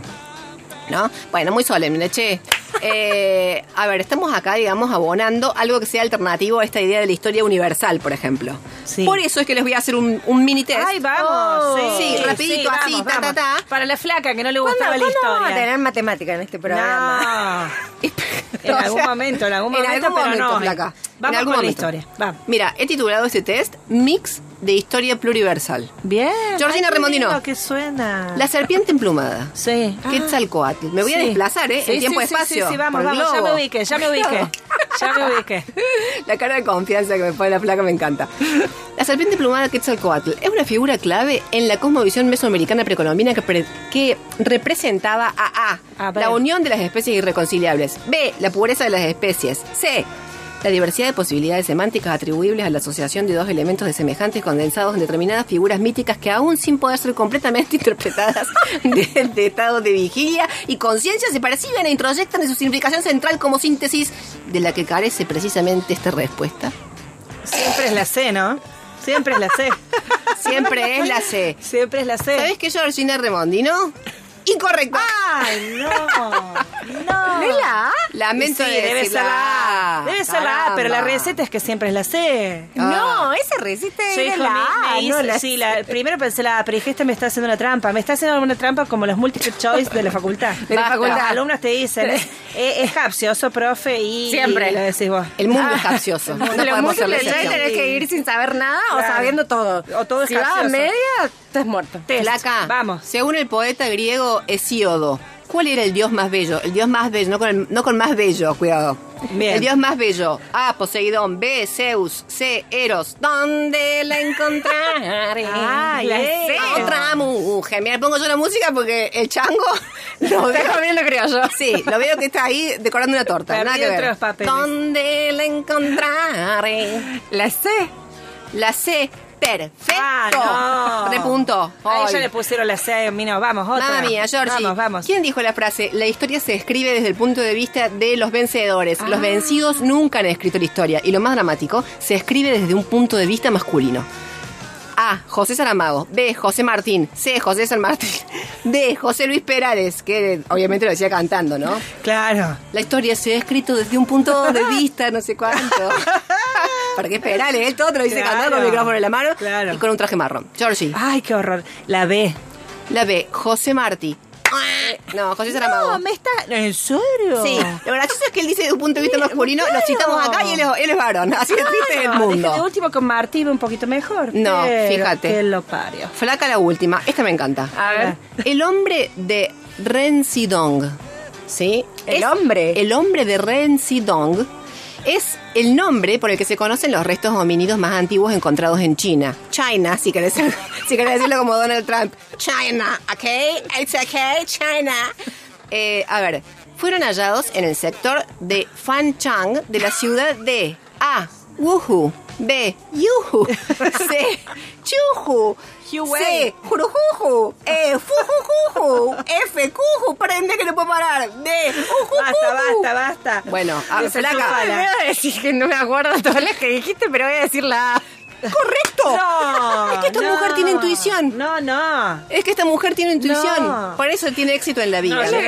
¿No? 0.89 1.09
Bueno, 1.31 1.51
muy 1.51 1.63
solemne, 1.63 2.09
che. 2.09 2.39
Eh, 2.81 3.63
a 3.75 3.87
ver, 3.87 4.01
estamos 4.01 4.33
acá, 4.33 4.55
digamos, 4.55 4.91
abonando 4.91 5.55
algo 5.55 5.79
que 5.79 5.85
sea 5.85 6.01
alternativo 6.01 6.59
a 6.59 6.65
esta 6.65 6.81
idea 6.81 6.99
de 6.99 7.05
la 7.05 7.11
historia 7.13 7.43
universal, 7.45 7.99
por 8.01 8.11
ejemplo. 8.11 8.53
Sí. 8.83 9.05
Por 9.05 9.17
eso 9.19 9.39
es 9.39 9.47
que 9.47 9.55
les 9.55 9.63
voy 9.63 9.73
a 9.73 9.77
hacer 9.77 9.95
un, 9.95 10.21
un 10.25 10.43
mini 10.45 10.63
test. 10.65 10.81
Ay, 10.85 10.99
vamos. 10.99 11.29
Oh, 11.31 11.77
sí, 11.97 12.17
sí, 12.17 12.23
rapidito, 12.25 12.69
así, 12.69 12.91
vamos, 12.91 13.05
ta, 13.05 13.21
ta, 13.21 13.33
ta. 13.33 13.55
Para 13.69 13.85
la 13.85 13.95
flaca 13.95 14.35
que 14.35 14.43
no 14.43 14.51
le 14.51 14.59
¿Cuándo, 14.59 14.77
gustaba 14.77 14.97
la 14.97 15.03
cuándo 15.03 15.19
vamos 15.23 15.37
a 15.37 15.41
historia. 15.49 15.63
tener 15.65 15.79
matemática 15.79 16.35
en 16.35 16.41
este 16.41 16.59
programa? 16.59 17.69
No. 18.01 18.09
En 18.63 18.73
algún 18.73 19.03
momento, 19.03 19.45
en 19.45 19.53
algún 19.53 19.75
en 19.75 19.81
momento, 19.83 20.07
algún 20.07 20.15
pero 20.19 20.25
momento, 20.25 20.51
no. 20.53 20.59
flaca. 20.59 20.93
Vamos 21.19 21.33
En 21.33 21.35
algún 21.35 21.43
con 21.45 21.51
la 21.51 21.55
momento. 21.57 21.69
historia. 21.69 22.07
Vamos. 22.17 22.35
Mira, 22.47 22.73
he 22.79 22.87
titulado 22.87 23.25
este 23.25 23.43
test 23.43 23.75
Mix 23.89 24.41
de 24.65 24.73
Historia 24.73 25.15
Pluriversal. 25.19 25.89
Bien. 26.03 26.31
Georgina 26.57 26.89
Remondino. 26.89 27.41
que 27.43 27.53
suena. 27.55 28.33
La 28.35 28.47
serpiente 28.47 28.91
emplumada. 28.91 29.49
Sí. 29.53 29.97
Quetzalcoatl. 30.09 30.87
Me 30.87 31.03
voy 31.03 31.13
a 31.13 31.19
Sí. 31.19 31.25
desplazar, 31.27 31.71
¿eh? 31.71 31.83
Sí, 31.85 31.91
en 31.91 31.95
sí, 31.95 31.99
tiempo-espacio. 32.01 32.45
Sí, 32.47 32.61
sí, 32.61 32.67
sí, 32.71 32.77
vamos, 32.77 33.01
por 33.01 33.11
el 33.11 33.17
vamos. 33.17 33.23
Ya 33.31 33.35
me 33.35 33.41
globo. 33.41 33.55
ubiqué, 33.55 33.85
ya 33.85 33.97
me 33.97 34.09
ubiqué. 34.09 34.47
Ya 35.01 35.11
me 35.11 35.25
ubiqué. 35.35 35.61
La 36.25 36.37
cara 36.37 36.55
de 36.55 36.63
confianza 36.63 37.15
que 37.15 37.23
me 37.23 37.33
pone 37.33 37.49
la 37.49 37.59
placa 37.59 37.83
me 37.83 37.91
encanta. 37.91 38.29
La 38.97 39.03
serpiente 39.03 39.35
plumada 39.35 39.67
Quetzalcoatl 39.67 40.31
es 40.41 40.49
una 40.49 40.63
figura 40.63 40.97
clave 40.97 41.43
en 41.51 41.67
la 41.67 41.77
cosmovisión 41.81 42.29
mesoamericana 42.29 42.85
precolombina 42.85 43.33
que, 43.33 43.41
pre- 43.41 43.65
que 43.91 44.15
representaba 44.39 45.33
a 45.35 45.73
A. 45.73 45.79
A 46.07 46.11
ver. 46.11 46.23
La 46.23 46.29
unión 46.29 46.63
de 46.63 46.69
las 46.69 46.79
especies 46.79 47.17
irreconciliables. 47.17 47.97
B. 48.07 48.33
La 48.39 48.51
pureza 48.51 48.85
de 48.85 48.89
las 48.91 49.01
especies. 49.01 49.61
C. 49.73 50.05
La 50.65 50.71
diversidad 50.71 51.09
de 51.09 51.13
posibilidades 51.13 51.67
semánticas 51.67 52.15
atribuibles 52.15 52.65
a 52.65 52.71
la 52.71 52.79
asociación 52.79 53.27
de 53.27 53.35
dos 53.35 53.47
elementos 53.49 53.85
de 53.85 53.93
semejantes 53.93 54.41
condensados 54.41 54.95
en 54.95 54.99
determinadas 54.99 55.45
figuras 55.45 55.79
míticas 55.79 56.17
que 56.17 56.31
aún 56.31 56.57
sin 56.57 56.79
poder 56.79 56.97
ser 56.97 57.13
completamente 57.13 57.75
interpretadas 57.77 58.47
desde 58.81 59.45
estado 59.45 59.81
de 59.81 59.91
vigilia 59.91 60.49
y 60.65 60.77
conciencia 60.77 61.27
se 61.31 61.39
perciben 61.39 61.85
e 61.85 61.91
introyectan 61.91 62.41
en 62.41 62.47
su 62.47 62.55
significación 62.55 63.03
central 63.03 63.37
como 63.37 63.59
síntesis 63.59 64.11
de 64.51 64.59
la 64.59 64.73
que 64.73 64.85
carece 64.85 65.23
precisamente 65.27 65.93
esta 65.93 66.09
respuesta. 66.09 66.71
Siempre 67.43 67.85
es 67.85 67.93
la 67.93 68.05
C, 68.05 68.31
¿no? 68.31 68.59
Siempre 69.03 69.33
es 69.35 69.39
la 69.39 69.49
C. 69.49 69.69
Siempre 70.39 70.97
es 70.97 71.07
la 71.07 71.21
C. 71.21 71.57
Siempre 71.59 72.01
es 72.01 72.07
la 72.07 72.17
C. 72.17 72.37
¿Sabes 72.37 72.57
qué, 72.57 72.71
Georgina 72.71 73.19
Remondino? 73.19 73.93
Incorrecto. 74.45 74.97
Ay, 75.33 75.75
no. 75.77 75.89
No. 75.89 77.35
¿No 77.35 77.41
es 77.41 77.55
la 77.55 77.87
A? 77.87 77.91
Lamento 78.13 78.63
Sí, 78.63 78.69
de 78.69 78.81
debe 78.81 79.03
ser 79.05 79.13
la 79.23 80.01
A. 80.01 80.05
Debe 80.05 80.23
ser 80.23 80.41
la 80.41 80.67
A, 80.67 80.75
pero 80.75 80.87
la 80.89 81.01
receta 81.01 81.43
es 81.43 81.49
que 81.49 81.59
siempre 81.59 81.89
es 81.89 81.93
la 81.93 82.03
C. 82.03 82.65
No, 82.75 83.33
ese 83.33 83.57
receta 83.59 84.03
Yo, 84.15 84.21
es 84.21 84.37
la 84.37 84.49
me- 84.49 84.59
A, 84.59 84.95
me 85.01 85.07
no 85.09 85.15
hice- 85.17 85.23
la 85.23 85.39
sí, 85.39 85.57
la- 85.57 85.83
primero 85.83 86.17
pensé 86.17 86.43
la 86.43 86.59
A, 86.59 86.65
pero 86.65 86.75
dije, 86.75 86.91
este 86.91 87.03
me 87.05 87.11
está 87.13 87.25
haciendo 87.27 87.47
una 87.47 87.57
trampa. 87.57 87.91
Me 87.91 87.99
está 87.99 88.13
haciendo 88.13 88.35
alguna 88.35 88.55
trampa 88.55 88.85
como 88.85 89.05
los 89.05 89.17
multiple 89.17 89.51
choice 89.57 89.89
de 89.89 90.03
la 90.03 90.11
facultad. 90.11 90.53
De 90.69 90.75
la 90.75 90.81
Basta. 90.81 90.95
facultad. 90.95 91.17
Los 91.21 91.31
alumnos 91.31 91.59
te 91.59 91.67
dicen, 91.69 92.09
es, 92.11 92.21
es, 92.55 92.77
es 92.77 92.91
capcioso, 92.91 93.51
profe, 93.51 93.99
y 93.99 94.29
Siempre. 94.31 94.71
lo 94.71 94.79
decís 94.79 95.09
vos. 95.09 95.25
El 95.37 95.47
mundo 95.49 95.69
Ah. 95.73 95.75
es 95.77 95.81
capcioso. 95.81 96.35
No 96.37 96.45
Los 96.45 96.55
podemos 96.55 96.81
múltiples 96.81 97.19
choice 97.21 97.29
excepción. 97.29 97.53
tenés 97.53 97.71
que 97.73 97.87
ir 97.89 98.07
sin 98.07 98.23
saber 98.25 98.55
nada 98.55 98.79
o 98.93 99.01
sabiendo 99.01 99.45
todo. 99.47 99.83
O 99.99 100.05
todo 100.05 100.23
es 100.23 100.29
si 100.29 100.35
vas 100.35 100.43
a 100.49 100.61
capcioso. 100.61 100.81
Estás 101.59 101.65
muerto. 101.65 101.99
Test. 102.05 102.45
Vamos. 102.67 103.03
según 103.03 103.35
el 103.35 103.47
poeta 103.47 103.87
griego 103.89 104.41
Hesíodo, 104.47 105.19
¿cuál 105.47 105.67
era 105.67 105.83
el 105.83 105.93
dios 105.93 106.11
más 106.11 106.29
bello? 106.31 106.61
El 106.61 106.73
dios 106.73 106.87
más 106.87 107.11
bello, 107.11 107.29
no 107.29 107.39
con, 107.39 107.47
el- 107.49 107.67
no 107.69 107.83
con 107.83 107.97
más 107.97 108.15
bello, 108.15 108.55
cuidado. 108.55 108.97
Bien. 109.31 109.55
El 109.55 109.61
dios 109.61 109.77
más 109.77 109.97
bello. 109.97 110.39
A, 110.53 110.75
Poseidón. 110.77 111.39
B, 111.39 111.65
Zeus. 111.65 112.25
C, 112.27 112.65
Eros. 112.69 113.15
¿Dónde 113.19 114.03
la 114.03 114.19
encontraré? 114.19 115.45
Ay, 115.53 116.05
la. 116.07 116.17
C, 116.17 116.57
otra 116.81 117.15
mujer. 117.15 117.81
Mira, 117.81 117.97
pongo 117.97 118.17
yo 118.17 118.27
la 118.27 118.37
música 118.37 118.71
porque 118.73 119.09
el 119.13 119.29
chango 119.29 119.63
lo 120.19 120.49
Está 120.51 120.73
comiendo 120.73 121.01
criollo. 121.03 121.41
Sí, 121.57 121.73
lo 121.85 121.97
veo 121.97 122.17
que 122.17 122.25
está 122.25 122.43
ahí 122.45 122.75
decorando 122.79 123.15
una 123.15 123.25
torta. 123.25 123.63
Nada 123.63 123.77
que 123.77 123.87
ver. 123.89 124.17
¿Dónde 124.45 125.31
la 125.31 125.43
encontraré? 125.45 127.21
La 127.31 127.49
C. 127.49 127.69
La 128.53 128.71
C, 128.73 129.09
perfecto. 129.45 129.93
Ah, 129.97 131.05
no. 131.05 131.11
Repunto. 131.11 131.71
A 131.83 132.09
ella 132.09 132.19
le 132.19 132.29
pusieron 132.29 132.67
la 132.67 132.77
C, 132.77 133.11
mí 133.11 133.25
no. 133.25 133.39
Vamos, 133.39 133.67
otra. 133.67 133.87
Mamma 133.89 134.01
mía, 134.07 134.25
Georgie. 134.27 134.63
Vamos, 134.63 134.77
vamos. 134.77 135.05
¿Quién 135.05 135.21
dijo 135.21 135.41
la 135.41 135.53
frase? 135.53 135.89
La 135.93 136.05
historia 136.05 136.39
se 136.39 136.55
escribe 136.55 136.93
desde 136.93 137.07
el 137.07 137.15
punto 137.15 137.41
de 137.41 137.53
vista 137.53 137.89
de 137.89 138.17
los 138.17 138.31
vencedores. 138.31 138.99
Ah. 139.01 139.09
Los 139.09 139.21
vencidos 139.21 139.81
nunca 139.81 140.19
han 140.19 140.25
escrito 140.25 140.57
la 140.57 140.65
historia. 140.65 141.01
Y 141.03 141.11
lo 141.11 141.19
más 141.19 141.35
dramático, 141.35 141.83
se 141.99 142.15
escribe 142.15 142.59
desde 142.59 142.73
un 142.73 142.83
punto 142.83 143.17
de 143.17 143.25
vista 143.25 143.51
masculino. 143.51 144.03
A. 144.97 145.19
José 145.27 145.55
Saramago. 145.55 146.07
B. 146.11 146.33
José 146.33 146.63
Martín. 146.63 147.09
C. 147.13 147.39
José 147.39 147.67
San 147.67 147.79
Martín. 147.79 148.09
D. 148.63 148.95
José 148.95 149.27
Luis 149.27 149.41
Perales, 149.41 150.01
que 150.03 150.41
obviamente 150.49 150.85
lo 150.85 150.91
decía 150.91 151.09
cantando, 151.09 151.59
¿no? 151.59 151.73
Claro. 152.01 152.57
La 152.71 152.81
historia 152.81 153.15
se 153.15 153.33
ha 153.33 153.37
escrito 153.37 153.75
desde 153.75 153.97
un 153.97 154.05
punto 154.05 154.51
de 154.51 154.63
vista, 154.65 155.11
no 155.11 155.21
sé 155.21 155.35
cuánto. 155.35 155.75
Para 156.95 157.09
que 157.09 157.15
es 157.15 157.21
Perales, 157.21 157.67
él 157.67 157.75
todo 157.75 157.91
te 157.91 157.97
lo 157.99 158.03
dice 158.03 158.15
Claro. 158.17 158.29
cantando 158.31 158.55
con 158.55 158.63
el 158.65 158.69
micrófono 158.71 158.95
en 158.95 159.01
la 159.01 159.09
mano 159.09 159.29
Claro. 159.35 159.73
y 159.73 159.77
con 159.77 159.89
un 159.89 159.97
traje 159.97 160.15
marrón. 160.15 160.47
Georgie. 160.57 160.91
Ay, 160.95 161.21
qué 161.21 161.35
horror. 161.35 161.63
La 161.87 162.05
B. 162.05 162.33
La 162.89 163.05
B. 163.05 163.27
José 163.31 163.73
Martí. 163.73 164.15
No, 165.13 165.35
José 165.35 165.51
Saramago. 165.51 165.91
No, 165.91 165.99
me 165.99 166.11
está. 166.11 166.29
¿En 166.47 166.73
serio? 166.73 167.43
Sí, 167.43 167.57
lo 167.85 167.91
gracioso 167.93 168.21
es 168.25 168.31
que 168.31 168.39
él 168.41 168.47
dice 168.47 168.61
desde 168.61 168.73
un 168.73 168.79
punto 168.79 168.99
de 168.99 169.07
vista 169.07 169.17
masculino, 169.17 169.63
lo 169.73 169.79
citamos 169.85 170.25
acá 170.25 170.43
y 170.45 170.53
él 170.53 170.59
es, 170.61 170.67
él 170.83 170.89
es 170.91 170.97
varón, 170.97 171.33
así 171.33 171.53
de 171.53 171.61
triste 171.63 171.99
es 171.99 172.05
el 172.05 172.13
mundo. 172.13 172.53
de 172.53 172.61
último 172.61 172.89
con 172.91 173.03
Martí 173.05 173.43
un 173.43 173.57
poquito 173.57 173.85
mejor. 173.87 174.33
No, 174.33 174.61
pero 174.63 174.87
fíjate. 174.93 175.27
Que 175.29 175.43
lo 175.43 175.61
parió. 175.61 176.07
Flaca 176.13 176.47
la 176.47 176.57
última, 176.57 177.01
esta 177.05 177.23
me 177.23 177.31
encanta. 177.31 177.69
A 177.77 177.91
ver. 177.91 178.15
El 178.45 178.61
hombre 178.61 179.11
de 179.17 179.51
Ren 179.83 180.23
Sidong, 180.23 180.89
¿sí? 181.47 181.83
¿El 182.05 182.23
Es- 182.23 182.25
hombre? 182.25 182.79
El 182.79 182.93
hombre 182.93 183.25
de 183.25 183.37
Ren 183.37 183.77
Sidong 183.79 184.45
es 185.05 185.37
el 185.53 185.75
nombre 185.75 186.19
por 186.19 186.31
el 186.31 186.37
que 186.37 186.45
se 186.45 186.57
conocen 186.57 186.91
los 186.91 187.05
restos 187.05 187.33
homínidos 187.33 187.77
más 187.77 187.93
antiguos 187.93 188.33
encontrados 188.33 188.79
en 188.79 188.95
China. 188.95 189.35
China, 189.51 189.97
si 189.97 190.11
querés, 190.11 190.33
si 190.87 190.97
querés 190.97 191.15
decirlo 191.15 191.37
como 191.39 191.55
Donald 191.55 191.85
Trump. 191.85 192.13
China, 192.37 192.99
¿ok? 193.11 193.23
It's 193.79 193.93
okay, 193.95 194.45
China. 194.45 194.93
Eh, 195.71 196.05
a 196.07 196.21
ver, 196.21 196.43
fueron 196.77 197.01
hallados 197.01 197.47
en 197.53 197.63
el 197.63 197.75
sector 197.75 198.25
de 198.39 198.67
Fanchang 198.73 199.61
de 199.67 199.79
la 199.79 199.91
ciudad 199.91 200.35
de 200.35 200.77
A. 200.99 201.27
Wuhu. 201.57 202.11
B. 202.37 202.75
Yuhu. 202.91 203.45
C. 204.09 204.39
Chuhu. 204.83 205.55
C. 205.85 206.53
Jurujuju. 206.63 207.53
E. 207.65 207.97
Fujujuju. 207.99 209.15
F. 209.45 209.71
Cuju. 209.71 210.15
Prende 210.17 210.57
que 210.57 210.65
no 210.65 210.73
puedo 210.73 210.87
parar. 210.87 211.29
D. 211.31 211.49
Ujujuju. 211.69 212.15
Basta, 212.21 212.53
basta, 212.53 212.93
basta. 212.93 213.49
Bueno, 213.49 213.81
a 213.89 214.01
ver, 214.01 214.11
flaca. 214.11 214.35
Voy 214.65 214.85
a 215.01 215.07
decir 215.07 215.41
que 215.41 215.53
no 215.53 215.67
me 215.67 215.75
acuerdo 215.75 216.21
todas 216.21 216.43
las 216.43 216.55
que 216.57 216.67
dijiste, 216.67 217.09
pero 217.09 217.25
voy 217.25 217.35
a 217.35 217.41
decir 217.41 217.63
la 217.63 217.95
A. 217.95 218.01
¡Correcto! 218.41 219.03
No, 219.05 219.91
Es 219.93 219.99
que 219.99 220.07
esta 220.07 220.21
no. 220.21 220.31
mujer 220.33 220.53
tiene 220.55 220.71
intuición. 220.71 221.37
No, 221.37 221.61
no. 221.61 222.21
Es 222.29 222.43
que 222.43 222.51
esta 222.51 222.65
mujer 222.65 222.95
tiene 222.95 223.13
intuición. 223.13 223.67
No. 223.67 223.93
Por 223.97 224.07
eso 224.09 224.31
tiene 224.31 224.53
éxito 224.55 224.81
en 224.81 224.91
la 224.91 225.01
vida. 225.01 225.15
No, 225.15 225.21
o 225.21 225.25
sea, 225.25 225.41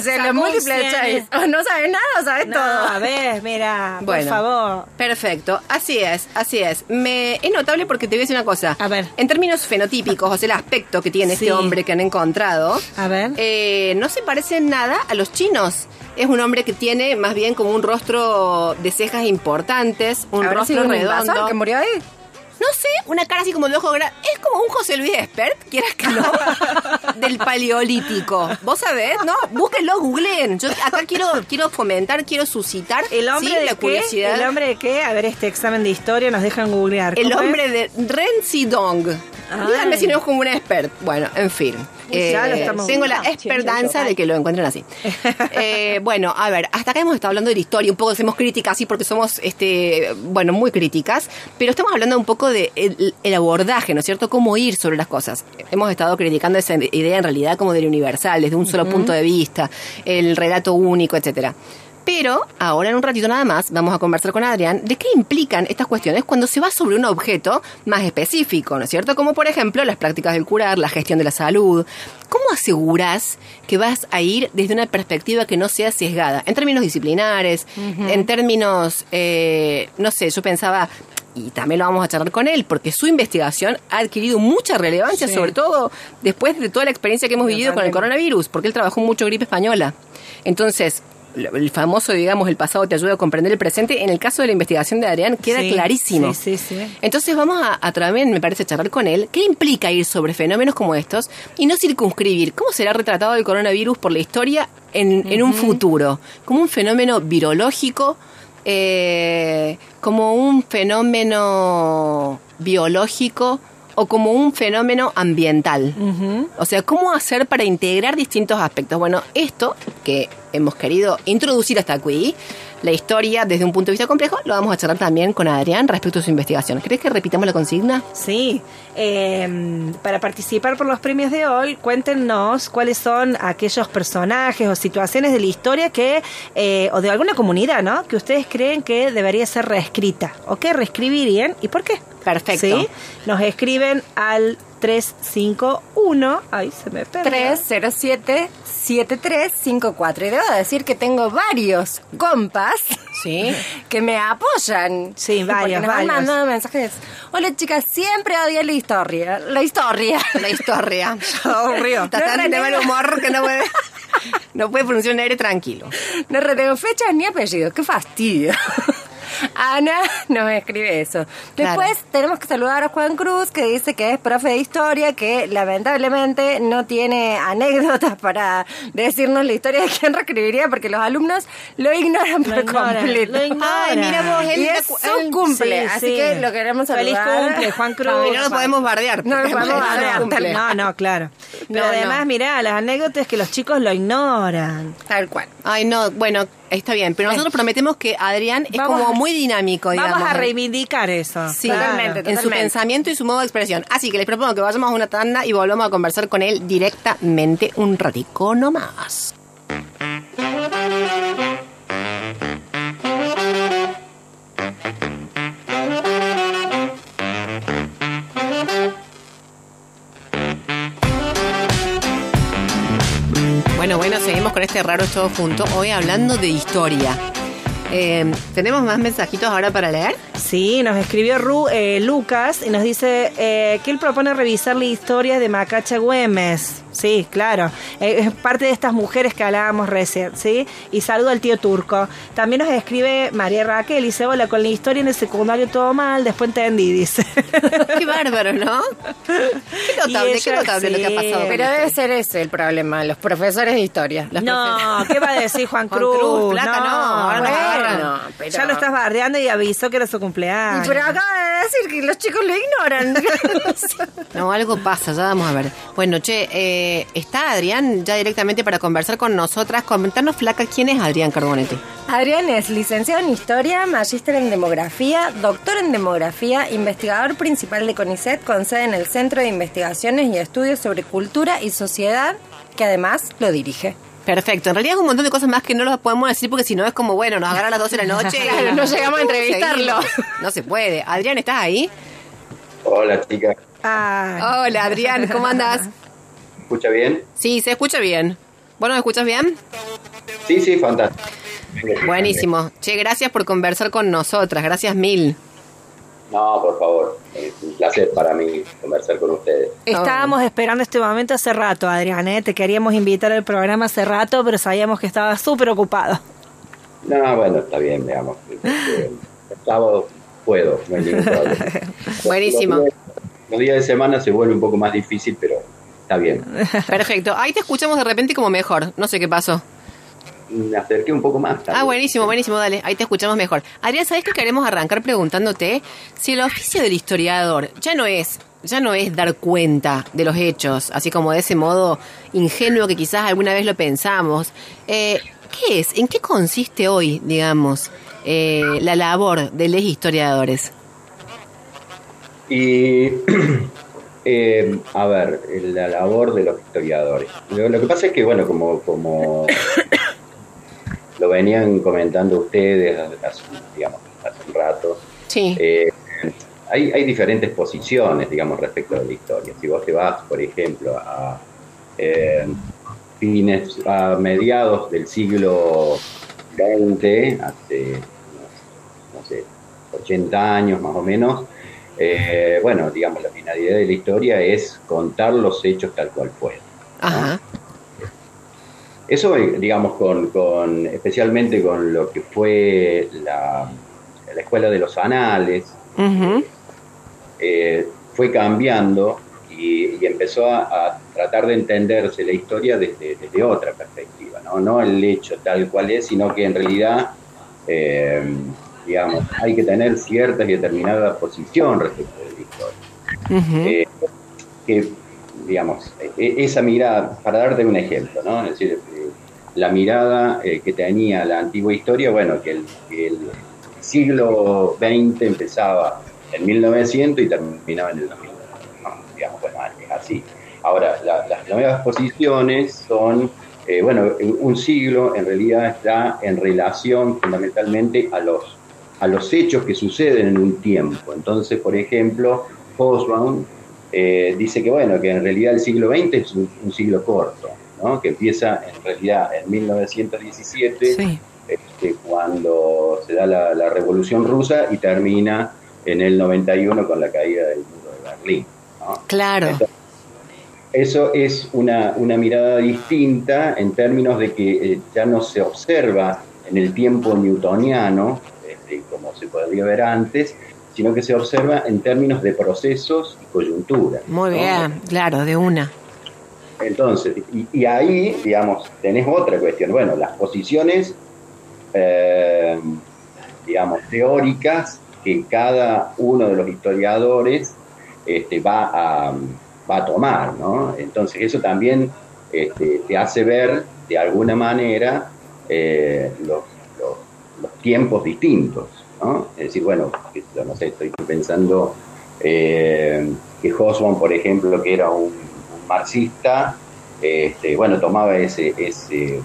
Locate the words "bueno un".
433.82-434.56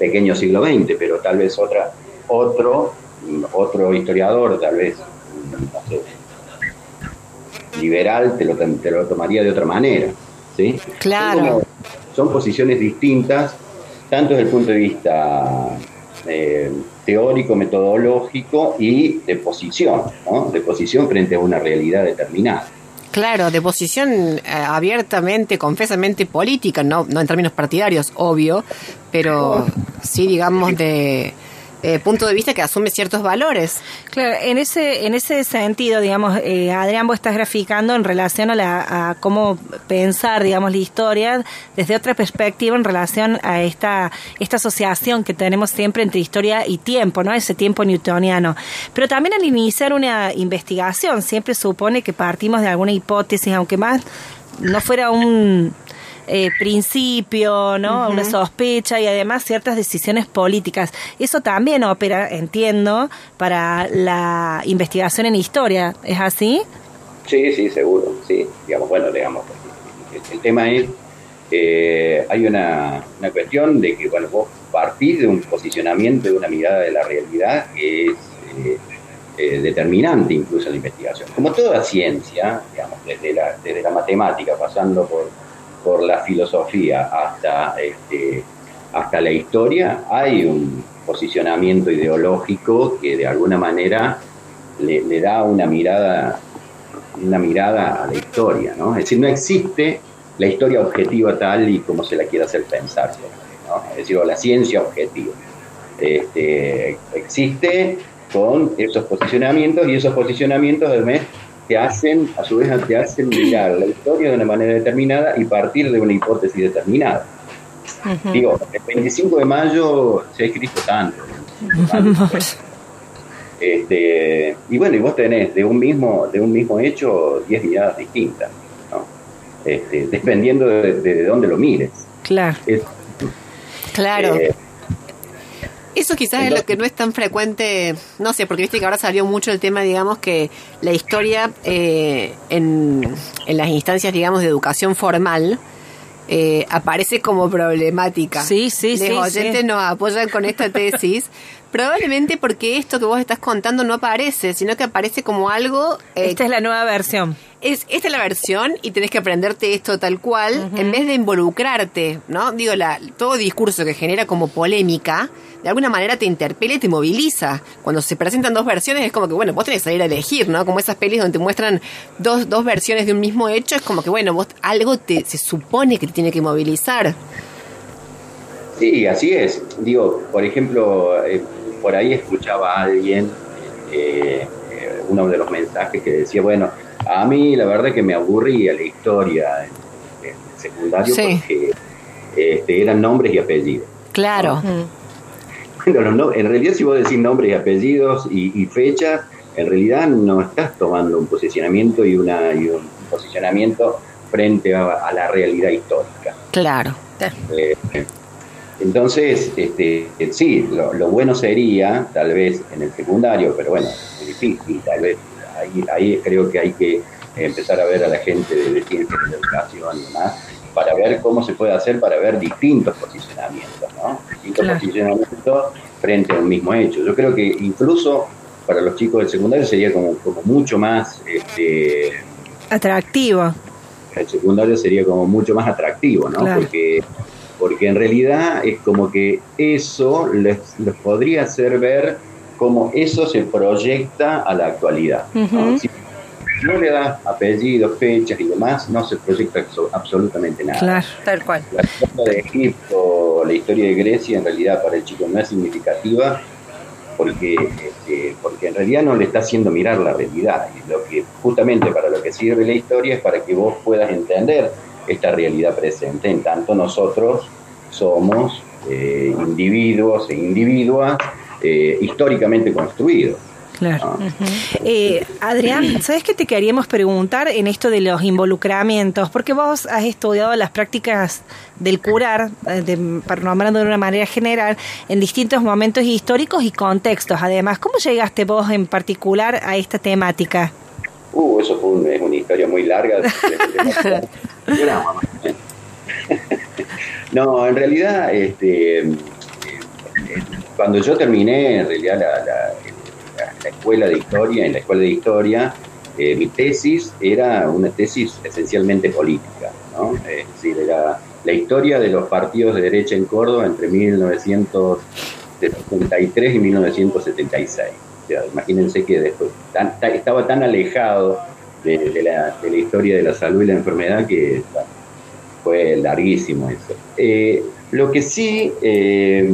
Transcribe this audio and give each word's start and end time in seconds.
pequeño 0.00 0.34
siglo 0.34 0.64
XX, 0.64 0.96
pero 0.98 1.18
tal 1.20 1.38
vez 1.38 1.56
otra, 1.60 1.92
otro, 2.26 2.92
otro 3.52 3.94
historiador, 3.94 4.58
tal 4.58 4.74
vez, 4.76 4.96
no 4.98 5.80
sé, 5.88 6.00
liberal, 7.80 8.36
te 8.36 8.44
lo, 8.44 8.56
te 8.56 8.90
lo 8.90 9.06
tomaría 9.06 9.44
de 9.44 9.50
otra 9.50 9.64
manera, 9.64 10.08
¿sí? 10.56 10.78
Claro. 10.98 11.38
Son, 11.38 11.48
como- 11.52 11.62
son 12.16 12.32
posiciones 12.32 12.80
distintas, 12.80 13.54
tanto 14.10 14.30
desde 14.34 14.42
el 14.42 14.48
punto 14.50 14.72
de 14.72 14.76
vista 14.76 15.78
eh, 16.26 16.70
teórico, 17.04 17.54
metodológico 17.54 18.76
y 18.78 19.18
de 19.18 19.36
posición, 19.36 20.02
¿no? 20.30 20.50
De 20.50 20.60
posición 20.60 21.08
frente 21.08 21.34
a 21.34 21.38
una 21.38 21.58
realidad 21.58 22.04
determinada. 22.04 22.68
Claro, 23.10 23.50
de 23.50 23.60
posición 23.60 24.10
eh, 24.10 24.40
abiertamente, 24.46 25.58
confesamente 25.58 26.24
política, 26.24 26.82
no, 26.82 27.04
no 27.08 27.20
en 27.20 27.26
términos 27.26 27.52
partidarios, 27.52 28.10
obvio, 28.16 28.64
pero 29.10 29.66
sí, 30.02 30.26
digamos, 30.26 30.74
de 30.76 31.34
eh, 31.82 31.98
punto 31.98 32.26
de 32.26 32.34
vista 32.34 32.54
que 32.54 32.62
asume 32.62 32.90
ciertos 32.90 33.22
valores. 33.22 33.80
Claro, 34.10 34.36
en 34.40 34.58
ese, 34.58 35.06
en 35.06 35.14
ese 35.14 35.44
sentido, 35.44 36.00
digamos, 36.00 36.38
eh, 36.42 36.72
Adrián, 36.72 37.06
vos 37.06 37.14
estás 37.14 37.34
graficando 37.34 37.94
en 37.94 38.04
relación 38.04 38.50
a, 38.50 38.54
la, 38.54 39.10
a 39.10 39.14
cómo 39.16 39.58
pensar, 39.88 40.42
digamos, 40.42 40.70
la 40.70 40.76
historia 40.76 41.44
desde 41.76 41.96
otra 41.96 42.14
perspectiva 42.14 42.76
en 42.76 42.84
relación 42.84 43.38
a 43.42 43.62
esta, 43.62 44.12
esta 44.38 44.56
asociación 44.56 45.24
que 45.24 45.34
tenemos 45.34 45.70
siempre 45.70 46.02
entre 46.02 46.20
historia 46.20 46.66
y 46.66 46.78
tiempo, 46.78 47.24
¿no? 47.24 47.32
Ese 47.32 47.54
tiempo 47.54 47.84
newtoniano. 47.84 48.56
Pero 48.94 49.08
también 49.08 49.34
al 49.34 49.44
iniciar 49.44 49.92
una 49.92 50.32
investigación 50.32 51.22
siempre 51.22 51.54
supone 51.54 52.02
que 52.02 52.12
partimos 52.12 52.60
de 52.60 52.68
alguna 52.68 52.92
hipótesis, 52.92 53.52
aunque 53.52 53.76
más 53.76 54.02
no 54.60 54.80
fuera 54.80 55.10
un 55.10 55.74
eh, 56.26 56.50
principio, 56.58 57.78
¿no? 57.78 58.08
Una 58.08 58.24
sospecha 58.24 59.00
y 59.00 59.06
además 59.06 59.44
ciertas 59.44 59.76
decisiones 59.76 60.26
políticas. 60.26 60.92
Eso 61.18 61.40
también 61.40 61.84
opera, 61.84 62.28
entiendo, 62.28 63.10
para 63.36 63.88
la 63.88 64.62
investigación 64.64 65.26
en 65.26 65.34
historia. 65.34 65.94
¿Es 66.04 66.20
así? 66.20 66.62
Sí, 67.26 67.52
sí, 67.52 67.70
seguro. 67.70 68.14
Sí, 68.26 68.46
digamos, 68.66 68.88
bueno, 68.88 69.10
digamos, 69.10 69.44
el, 70.32 70.40
tema 70.40 70.70
es 70.70 70.86
eh, 71.50 72.26
hay 72.28 72.46
una, 72.46 73.04
una, 73.18 73.30
cuestión 73.30 73.80
de 73.80 73.96
que 73.96 74.08
bueno, 74.08 74.28
vos 74.28 74.48
partís 74.70 75.20
de 75.20 75.26
un 75.26 75.40
posicionamiento, 75.40 76.28
de 76.28 76.36
una 76.36 76.48
mirada 76.48 76.80
de 76.80 76.92
la 76.92 77.02
realidad 77.02 77.66
que 77.74 78.06
es 78.06 78.12
eh, 78.64 78.78
eh, 79.38 79.60
determinante 79.60 80.34
incluso 80.34 80.66
en 80.66 80.72
la 80.72 80.76
investigación. 80.76 81.28
Como 81.34 81.52
toda 81.52 81.82
ciencia, 81.82 82.60
digamos, 82.72 82.98
desde 83.06 83.32
la, 83.32 83.56
desde 83.62 83.82
la 83.82 83.90
matemática, 83.90 84.54
pasando 84.58 85.06
por 85.06 85.30
por 85.84 86.02
la 86.02 86.20
filosofía 86.20 87.06
hasta, 87.06 87.74
este, 87.80 88.42
hasta 88.92 89.20
la 89.20 89.30
historia, 89.30 90.04
hay 90.10 90.44
un 90.44 90.84
posicionamiento 91.06 91.90
ideológico 91.90 92.98
que 93.00 93.16
de 93.16 93.26
alguna 93.26 93.58
manera 93.58 94.18
le, 94.80 95.20
da 95.20 95.42
una 95.42 95.66
mirada, 95.66 96.40
una 97.22 97.38
mirada 97.38 98.04
a 98.04 98.06
la 98.06 98.14
historia, 98.14 98.74
¿no? 98.76 98.92
Es 98.92 99.04
decir, 99.04 99.18
no 99.18 99.28
existe 99.28 100.00
la 100.38 100.46
historia 100.46 100.80
objetiva 100.80 101.38
tal 101.38 101.68
y 101.68 101.80
como 101.80 102.04
se 102.04 102.16
la 102.16 102.24
quiere 102.24 102.44
hacer 102.44 102.64
pensar, 102.64 103.12
¿no? 103.20 103.82
Es 103.90 103.96
decir, 103.98 104.16
la 104.24 104.36
ciencia 104.36 104.82
objetiva. 104.82 105.32
Este, 105.98 106.98
existe 107.14 107.98
con 108.32 108.72
esos 108.78 109.04
posicionamientos 109.04 109.86
y 109.88 109.94
esos 109.94 110.14
posicionamientos 110.14 110.88
además 110.88 111.20
te 111.72 111.78
hacen, 111.78 112.28
a 112.36 112.44
su 112.44 112.58
vez, 112.58 112.68
te 112.86 112.98
hacen 112.98 113.30
mirar 113.30 113.70
la 113.78 113.86
historia 113.86 114.28
de 114.28 114.36
una 114.36 114.44
manera 114.44 114.74
determinada 114.74 115.32
y 115.38 115.46
partir 115.46 115.90
de 115.90 115.98
una 115.98 116.12
hipótesis 116.12 116.64
determinada. 116.64 117.24
Digo, 118.30 118.60
el 118.70 118.80
25 118.86 119.38
de 119.38 119.44
mayo 119.46 120.24
se 120.36 120.42
ha 120.42 120.46
escrito 120.48 120.82
tanto. 120.86 121.22
Este, 123.58 124.56
y 124.68 124.76
bueno, 124.76 124.96
y 124.96 124.98
vos 124.98 125.16
tenés 125.16 125.54
de 125.54 125.64
un 125.64 125.78
mismo, 125.78 126.26
de 126.30 126.40
un 126.40 126.52
mismo 126.52 126.78
hecho 126.78 127.42
10 127.48 127.64
miradas 127.64 127.96
distintas, 127.96 128.50
¿no? 128.90 129.06
este, 129.64 130.08
dependiendo 130.08 130.66
de, 130.66 131.24
dónde 131.24 131.46
lo 131.46 131.56
mires. 131.56 131.90
Claro. 132.22 132.58
claro. 133.94 134.34
Eh, 134.34 134.51
eso 136.02 136.16
quizás 136.16 136.44
es 136.44 136.50
lo 136.52 136.64
que 136.64 136.76
no 136.76 136.84
es 136.84 136.92
tan 136.92 137.12
frecuente, 137.12 137.94
no 138.18 138.32
sé, 138.32 138.46
porque 138.46 138.62
viste 138.62 138.78
que 138.78 138.84
ahora 138.84 138.98
salió 138.98 139.24
mucho 139.24 139.50
el 139.50 139.60
tema, 139.60 139.82
digamos, 139.82 140.18
que 140.18 140.50
la 140.80 140.92
historia 140.92 141.50
eh, 141.64 142.34
en, 142.50 143.14
en, 143.46 143.56
las 143.56 143.68
instancias, 143.68 144.12
digamos, 144.12 144.40
de 144.40 144.48
educación 144.48 144.94
formal 144.94 145.58
eh, 146.28 146.66
aparece 146.70 147.20
como 147.20 147.50
problemática. 147.50 148.42
Sí, 148.42 148.70
sí, 148.70 148.96
sí. 148.96 149.08
Los 149.08 149.26
oyentes 149.26 149.64
nos 149.64 149.82
apoyan 149.82 150.28
con 150.28 150.44
esta 150.44 150.70
tesis, 150.70 151.26
probablemente 151.72 152.36
porque 152.36 152.76
esto 152.76 152.98
que 152.98 153.04
vos 153.06 153.20
estás 153.20 153.38
contando 153.38 153.84
no 153.84 153.94
aparece, 153.94 154.54
sino 154.54 154.76
que 154.76 154.84
aparece 154.84 155.22
como 155.22 155.50
algo... 155.50 155.98
Eh, 156.14 156.30
esta 156.30 156.44
es 156.44 156.50
la 156.50 156.60
nueva 156.60 156.84
versión 156.84 157.36
es, 157.62 157.86
esta 157.88 158.08
es 158.08 158.12
la 158.12 158.18
versión 158.18 158.74
y 158.82 158.90
tenés 158.90 159.10
que 159.10 159.18
aprenderte 159.18 159.74
esto 159.74 159.98
tal 159.98 160.20
cual, 160.20 160.70
en 160.76 160.90
vez 160.90 161.06
de 161.06 161.14
involucrarte, 161.14 162.20
¿no? 162.28 162.52
Digo, 162.52 162.74
la, 162.74 163.00
todo 163.16 163.36
discurso 163.36 163.84
que 163.84 163.94
genera 163.94 164.26
como 164.26 164.48
polémica, 164.48 165.30
de 165.62 165.68
alguna 165.68 165.88
manera 165.88 166.16
te 166.16 166.24
interpela 166.24 166.74
y 166.74 166.78
te 166.78 166.88
moviliza. 166.88 167.62
Cuando 167.82 168.02
se 168.02 168.16
presentan 168.16 168.54
dos 168.54 168.64
versiones 168.64 169.04
es 169.04 169.12
como 169.12 169.28
que, 169.28 169.34
bueno, 169.34 169.52
vos 169.52 169.64
tenés 169.64 169.82
que 169.82 169.84
salir 169.84 170.02
a 170.02 170.06
elegir, 170.06 170.48
¿no? 170.48 170.64
Como 170.66 170.78
esas 170.78 170.96
pelis 170.96 171.20
donde 171.20 171.38
te 171.38 171.42
muestran 171.42 171.80
dos, 172.18 172.48
dos 172.48 172.64
versiones 172.64 173.06
de 173.06 173.12
un 173.12 173.20
mismo 173.20 173.48
hecho, 173.48 173.76
es 173.76 173.82
como 173.82 174.02
que, 174.02 174.10
bueno, 174.10 174.34
vos 174.34 174.48
algo 174.60 174.98
te, 174.98 175.24
se 175.24 175.38
supone 175.38 175.98
que 175.98 176.06
te 176.06 176.12
tiene 176.12 176.32
que 176.32 176.40
movilizar. 176.40 177.14
Sí, 178.78 179.06
así 179.06 179.32
es. 179.32 179.62
Digo, 179.78 180.22
por 180.32 180.44
ejemplo, 180.44 181.24
eh, 181.24 181.42
por 181.80 181.94
ahí 181.94 182.12
escuchaba 182.12 182.74
a 182.74 182.82
alguien 182.82 183.30
eh, 183.92 184.46
uno 185.08 185.28
de 185.28 185.36
los 185.36 185.50
mensajes 185.50 186.02
que 186.02 186.10
decía, 186.10 186.42
bueno, 186.42 186.70
a 187.06 187.24
mí 187.26 187.56
la 187.56 187.66
verdad 187.66 187.92
que 187.92 188.02
me 188.02 188.14
aburría 188.14 188.72
la 188.72 188.82
historia 188.82 189.64
en, 189.64 190.28
el 190.28 190.34
secundario 190.56 191.14
porque 191.14 191.72
este, 192.36 192.82
eran 192.82 193.00
nombres 193.00 193.34
y 193.34 193.38
apellidos. 193.38 193.86
Claro. 194.12 194.62
Bueno, 195.86 196.32
en 196.32 196.48
realidad 196.48 196.74
si 196.74 196.84
vos 196.84 196.96
decís 196.96 197.18
nombres 197.18 197.50
y 197.50 197.54
apellidos 197.54 198.26
y, 198.30 198.66
fechas, 198.66 199.22
en 199.56 199.66
realidad 199.68 200.06
no 200.08 200.40
estás 200.40 200.76
tomando 200.78 201.18
un 201.18 201.26
posicionamiento 201.26 202.04
y, 202.04 202.16
una, 202.16 202.50
un 202.50 202.88
posicionamiento 203.10 204.00
frente 204.30 204.74
a, 204.74 205.12
la 205.12 205.28
realidad 205.28 205.70
histórica. 205.70 206.34
Claro. 206.52 206.94
Eh, 207.50 207.76
entonces, 208.80 209.52
este, 209.56 210.08
sí, 210.32 210.68
lo, 210.72 210.92
lo, 210.94 211.08
bueno 211.08 211.34
sería, 211.34 212.06
tal 212.12 212.32
vez 212.32 212.62
en 212.72 212.82
el 212.82 212.92
secundario, 212.92 213.54
pero 213.56 213.70
bueno, 213.70 213.88
es 213.88 214.26
difícil, 214.26 214.80
tal 214.84 215.00
vez 215.00 215.18
ahí, 215.92 216.20
creo 216.22 216.50
que 216.50 216.58
hay 216.58 216.72
que 216.72 217.02
empezar 217.36 217.80
a 217.80 217.84
ver 217.84 218.04
a 218.04 218.08
la 218.08 218.18
gente 218.18 218.54
de, 218.54 218.82
ciencia 218.82 219.16
de 219.28 219.36
educación 219.36 219.98
y 219.98 220.04
demás, 220.04 220.34
para 220.74 220.94
ver 220.94 221.20
cómo 221.20 221.42
se 221.44 221.52
puede 221.52 221.72
hacer 221.72 222.00
para 222.00 222.18
ver 222.18 222.38
distintos 222.38 222.96
posicionamientos, 222.96 223.92
¿no? 223.96 224.20
Distintos 224.30 224.68
posicionamientos 224.68 225.64
frente 226.00 226.32
a 226.32 226.38
un 226.38 226.48
mismo 226.48 226.74
hecho. 226.74 227.04
Yo 227.04 227.14
creo 227.14 227.34
que 227.34 227.44
incluso 227.44 228.26
para 228.66 228.80
los 228.80 228.96
chicos 228.96 229.20
del 229.20 229.30
secundario 229.30 229.66
sería 229.66 229.92
como, 229.92 230.14
como 230.18 230.42
mucho 230.44 230.78
más... 230.78 231.20
Este, 231.26 232.12
atractivo. 232.70 233.54
El 234.14 234.28
secundario 234.28 234.76
sería 234.76 235.04
como 235.04 235.26
mucho 235.26 235.54
más 235.54 235.68
atractivo, 235.68 236.28
¿no? 236.28 236.38
Porque, 236.54 237.02
porque 237.58 237.88
en 237.88 237.94
realidad 237.96 238.64
es 238.64 238.80
como 238.80 239.10
que 239.10 239.40
eso 239.58 240.28
les, 240.32 240.58
les 240.78 240.94
podría 240.96 241.42
hacer 241.42 241.78
ver 241.78 242.18
cómo 242.58 242.90
eso 242.94 243.26
se 243.26 243.42
proyecta 243.42 244.42
a 244.42 244.54
la 244.54 244.66
actualidad. 244.66 245.26
No 245.34 245.76
le 246.78 246.90
das 246.90 247.18
apellidos, 247.26 247.98
fechas 247.98 248.38
y 248.40 248.44
demás, 248.44 248.88
no 248.88 249.04
se 249.04 249.16
proyecta 249.16 249.64
absolutamente 249.92 250.64
nada. 250.64 250.78
Claro, 250.78 251.06
tal 251.24 251.44
cual. 251.44 251.62
La 251.72 251.82
historia 251.82 252.32
de 252.32 252.40
Egipto, 252.40 253.42
la 253.44 253.52
historia 253.52 253.84
de 253.86 253.94
Grecia, 253.94 254.38
en 254.38 254.44
realidad 254.44 254.82
para 254.82 254.96
el 254.96 255.04
chico 255.04 255.26
no 255.28 255.38
es 255.38 255.48
significativa 255.48 256.40
porque, 257.16 257.54
este, 257.54 258.36
porque 258.42 258.68
en 258.68 258.74
realidad 258.74 259.02
no 259.02 259.14
le 259.14 259.24
está 259.24 259.40
haciendo 259.40 259.70
mirar 259.70 259.98
la 259.98 260.12
realidad. 260.12 260.68
Y 260.74 260.90
lo 260.90 261.04
que 261.04 261.24
justamente 261.42 261.90
para 261.92 262.08
lo 262.08 262.22
que 262.22 262.32
sirve 262.32 262.64
la 262.64 262.72
historia 262.72 263.14
es 263.14 263.20
para 263.20 263.44
que 263.44 263.54
vos 263.54 263.76
puedas 263.84 264.10
entender 264.10 264.72
esta 265.06 265.32
realidad 265.32 265.74
presente, 265.74 266.30
en 266.30 266.42
tanto 266.42 266.74
nosotros 266.74 267.46
somos 267.90 268.62
eh, 268.88 269.34
individuos 269.36 270.30
e 270.30 270.34
individuas 270.34 271.18
eh, 271.62 271.98
históricamente 272.00 272.72
construido. 272.72 273.36
Claro. 273.78 274.18
Ah. 274.20 274.46
Eh, 274.84 275.26
Adrián, 275.40 276.02
¿sabes 276.02 276.22
qué 276.22 276.34
te 276.34 276.46
queríamos 276.46 276.86
preguntar 276.86 277.48
en 277.48 277.66
esto 277.66 277.90
de 277.90 278.00
los 278.00 278.22
involucramientos? 278.22 279.30
Porque 279.30 279.52
vos 279.52 279.86
has 279.86 280.04
estudiado 280.04 280.54
las 280.56 280.70
prácticas 280.70 281.42
del 281.78 282.00
curar, 282.00 282.50
eh, 282.66 282.82
de, 282.82 283.20
para 283.26 283.42
nombrando 283.42 283.80
de 283.80 283.86
una 283.86 283.98
manera 283.98 284.26
general, 284.26 284.76
en 285.08 285.20
distintos 285.20 285.62
momentos 285.62 286.04
históricos 286.04 286.62
y 286.62 286.70
contextos. 286.70 287.38
Además, 287.40 287.78
¿cómo 287.78 287.98
llegaste 287.98 288.44
vos 288.44 288.70
en 288.70 288.86
particular 288.86 289.60
a 289.62 289.76
esta 289.76 289.98
temática? 289.98 290.72
Uh, 291.32 291.60
eso 291.60 291.78
fue 291.80 292.14
es 292.14 292.20
una 292.20 292.36
historia 292.36 292.68
muy 292.68 292.84
larga. 292.84 293.22
no, 297.32 297.66
en 297.66 297.76
realidad, 297.76 298.34
este 298.34 299.16
cuando 300.76 300.98
yo 300.98 301.16
terminé 301.16 301.78
en 301.80 301.86
realidad 301.86 302.18
la, 303.62 303.70
escuela 303.70 304.08
de 304.08 304.18
historia, 304.18 304.66
en 304.66 304.72
la 304.72 304.78
escuela 304.78 305.02
de 305.02 305.08
historia, 305.08 305.74
eh, 306.18 306.34
mi 306.36 306.48
tesis 306.48 307.14
era 307.20 307.70
una 307.70 307.88
tesis 307.90 308.38
esencialmente 308.44 309.08
política, 309.10 309.72
¿no? 309.92 310.14
Es 310.28 310.46
decir, 310.54 310.78
era 310.78 311.20
la 311.44 311.52
historia 311.52 311.98
de 311.98 312.08
los 312.08 312.28
partidos 312.28 312.76
de 312.76 312.82
derecha 312.82 313.16
en 313.16 313.24
Córdoba 313.24 313.64
entre 313.66 313.88
1973 313.88 316.54
y 316.54 316.58
1976. 316.58 317.88
imagínense 318.52 319.04
que 319.04 319.20
después 319.20 319.50
estaba 320.02 320.46
tan 320.46 320.62
alejado 320.62 321.40
de, 321.84 322.22
la, 322.22 322.56
de, 322.62 322.70
la, 322.70 322.76
historia 322.76 323.16
de 323.16 323.22
la 323.22 323.34
salud 323.34 323.62
y 323.62 323.66
la 323.66 323.74
enfermedad, 323.74 324.26
que 324.26 324.62
fue 325.64 325.96
larguísimo 325.96 326.70
eso. 326.70 326.94
Eh, 327.16 327.62
lo 327.90 328.10
que 328.10 328.22
sí, 328.22 328.72
eh, 328.82 329.52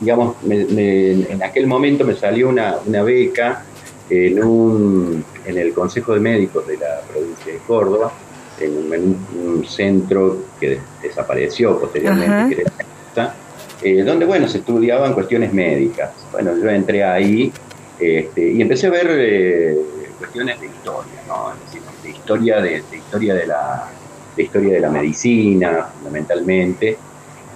digamos, 0.00 0.36
en 0.48 1.42
aquel 1.42 1.66
momento 1.66 2.04
me 2.04 2.14
salió 2.14 2.48
una, 2.48 2.76
una 2.86 3.02
beca 3.02 3.64
en, 4.08 4.42
un, 4.42 5.24
en 5.44 5.58
el 5.58 5.72
Consejo 5.72 6.14
de 6.14 6.20
Médicos 6.20 6.66
de 6.66 6.76
la 6.76 7.00
provincia 7.10 7.52
de 7.52 7.58
Córdoba, 7.60 8.12
en 8.60 9.16
un, 9.46 9.64
centro 9.66 10.44
que 10.58 10.80
desapareció 11.02 11.78
posteriormente, 11.78 12.64
eh, 13.82 14.02
donde, 14.02 14.26
bueno, 14.26 14.46
se 14.48 14.58
estudiaban 14.58 15.14
cuestiones 15.14 15.52
médicas. 15.52 16.10
Bueno, 16.32 16.52
yo 16.56 16.68
entré 16.68 17.02
ahí 17.02 17.50
este, 17.98 18.52
y 18.52 18.60
empecé 18.60 18.88
a 18.88 18.90
ver 18.90 19.06
eh, 19.10 19.78
cuestiones 20.18 20.60
de 20.60 20.66
historia, 20.66 21.22
¿no? 21.26 21.52
de 22.02 22.10
historia 22.10 22.60
de, 22.60 22.82
historia 22.92 23.34
de 23.34 23.46
la 23.46 23.88
de 24.36 24.42
historia 24.42 24.74
de 24.74 24.80
la 24.80 24.90
medicina, 24.90 25.88
fundamentalmente. 25.94 26.98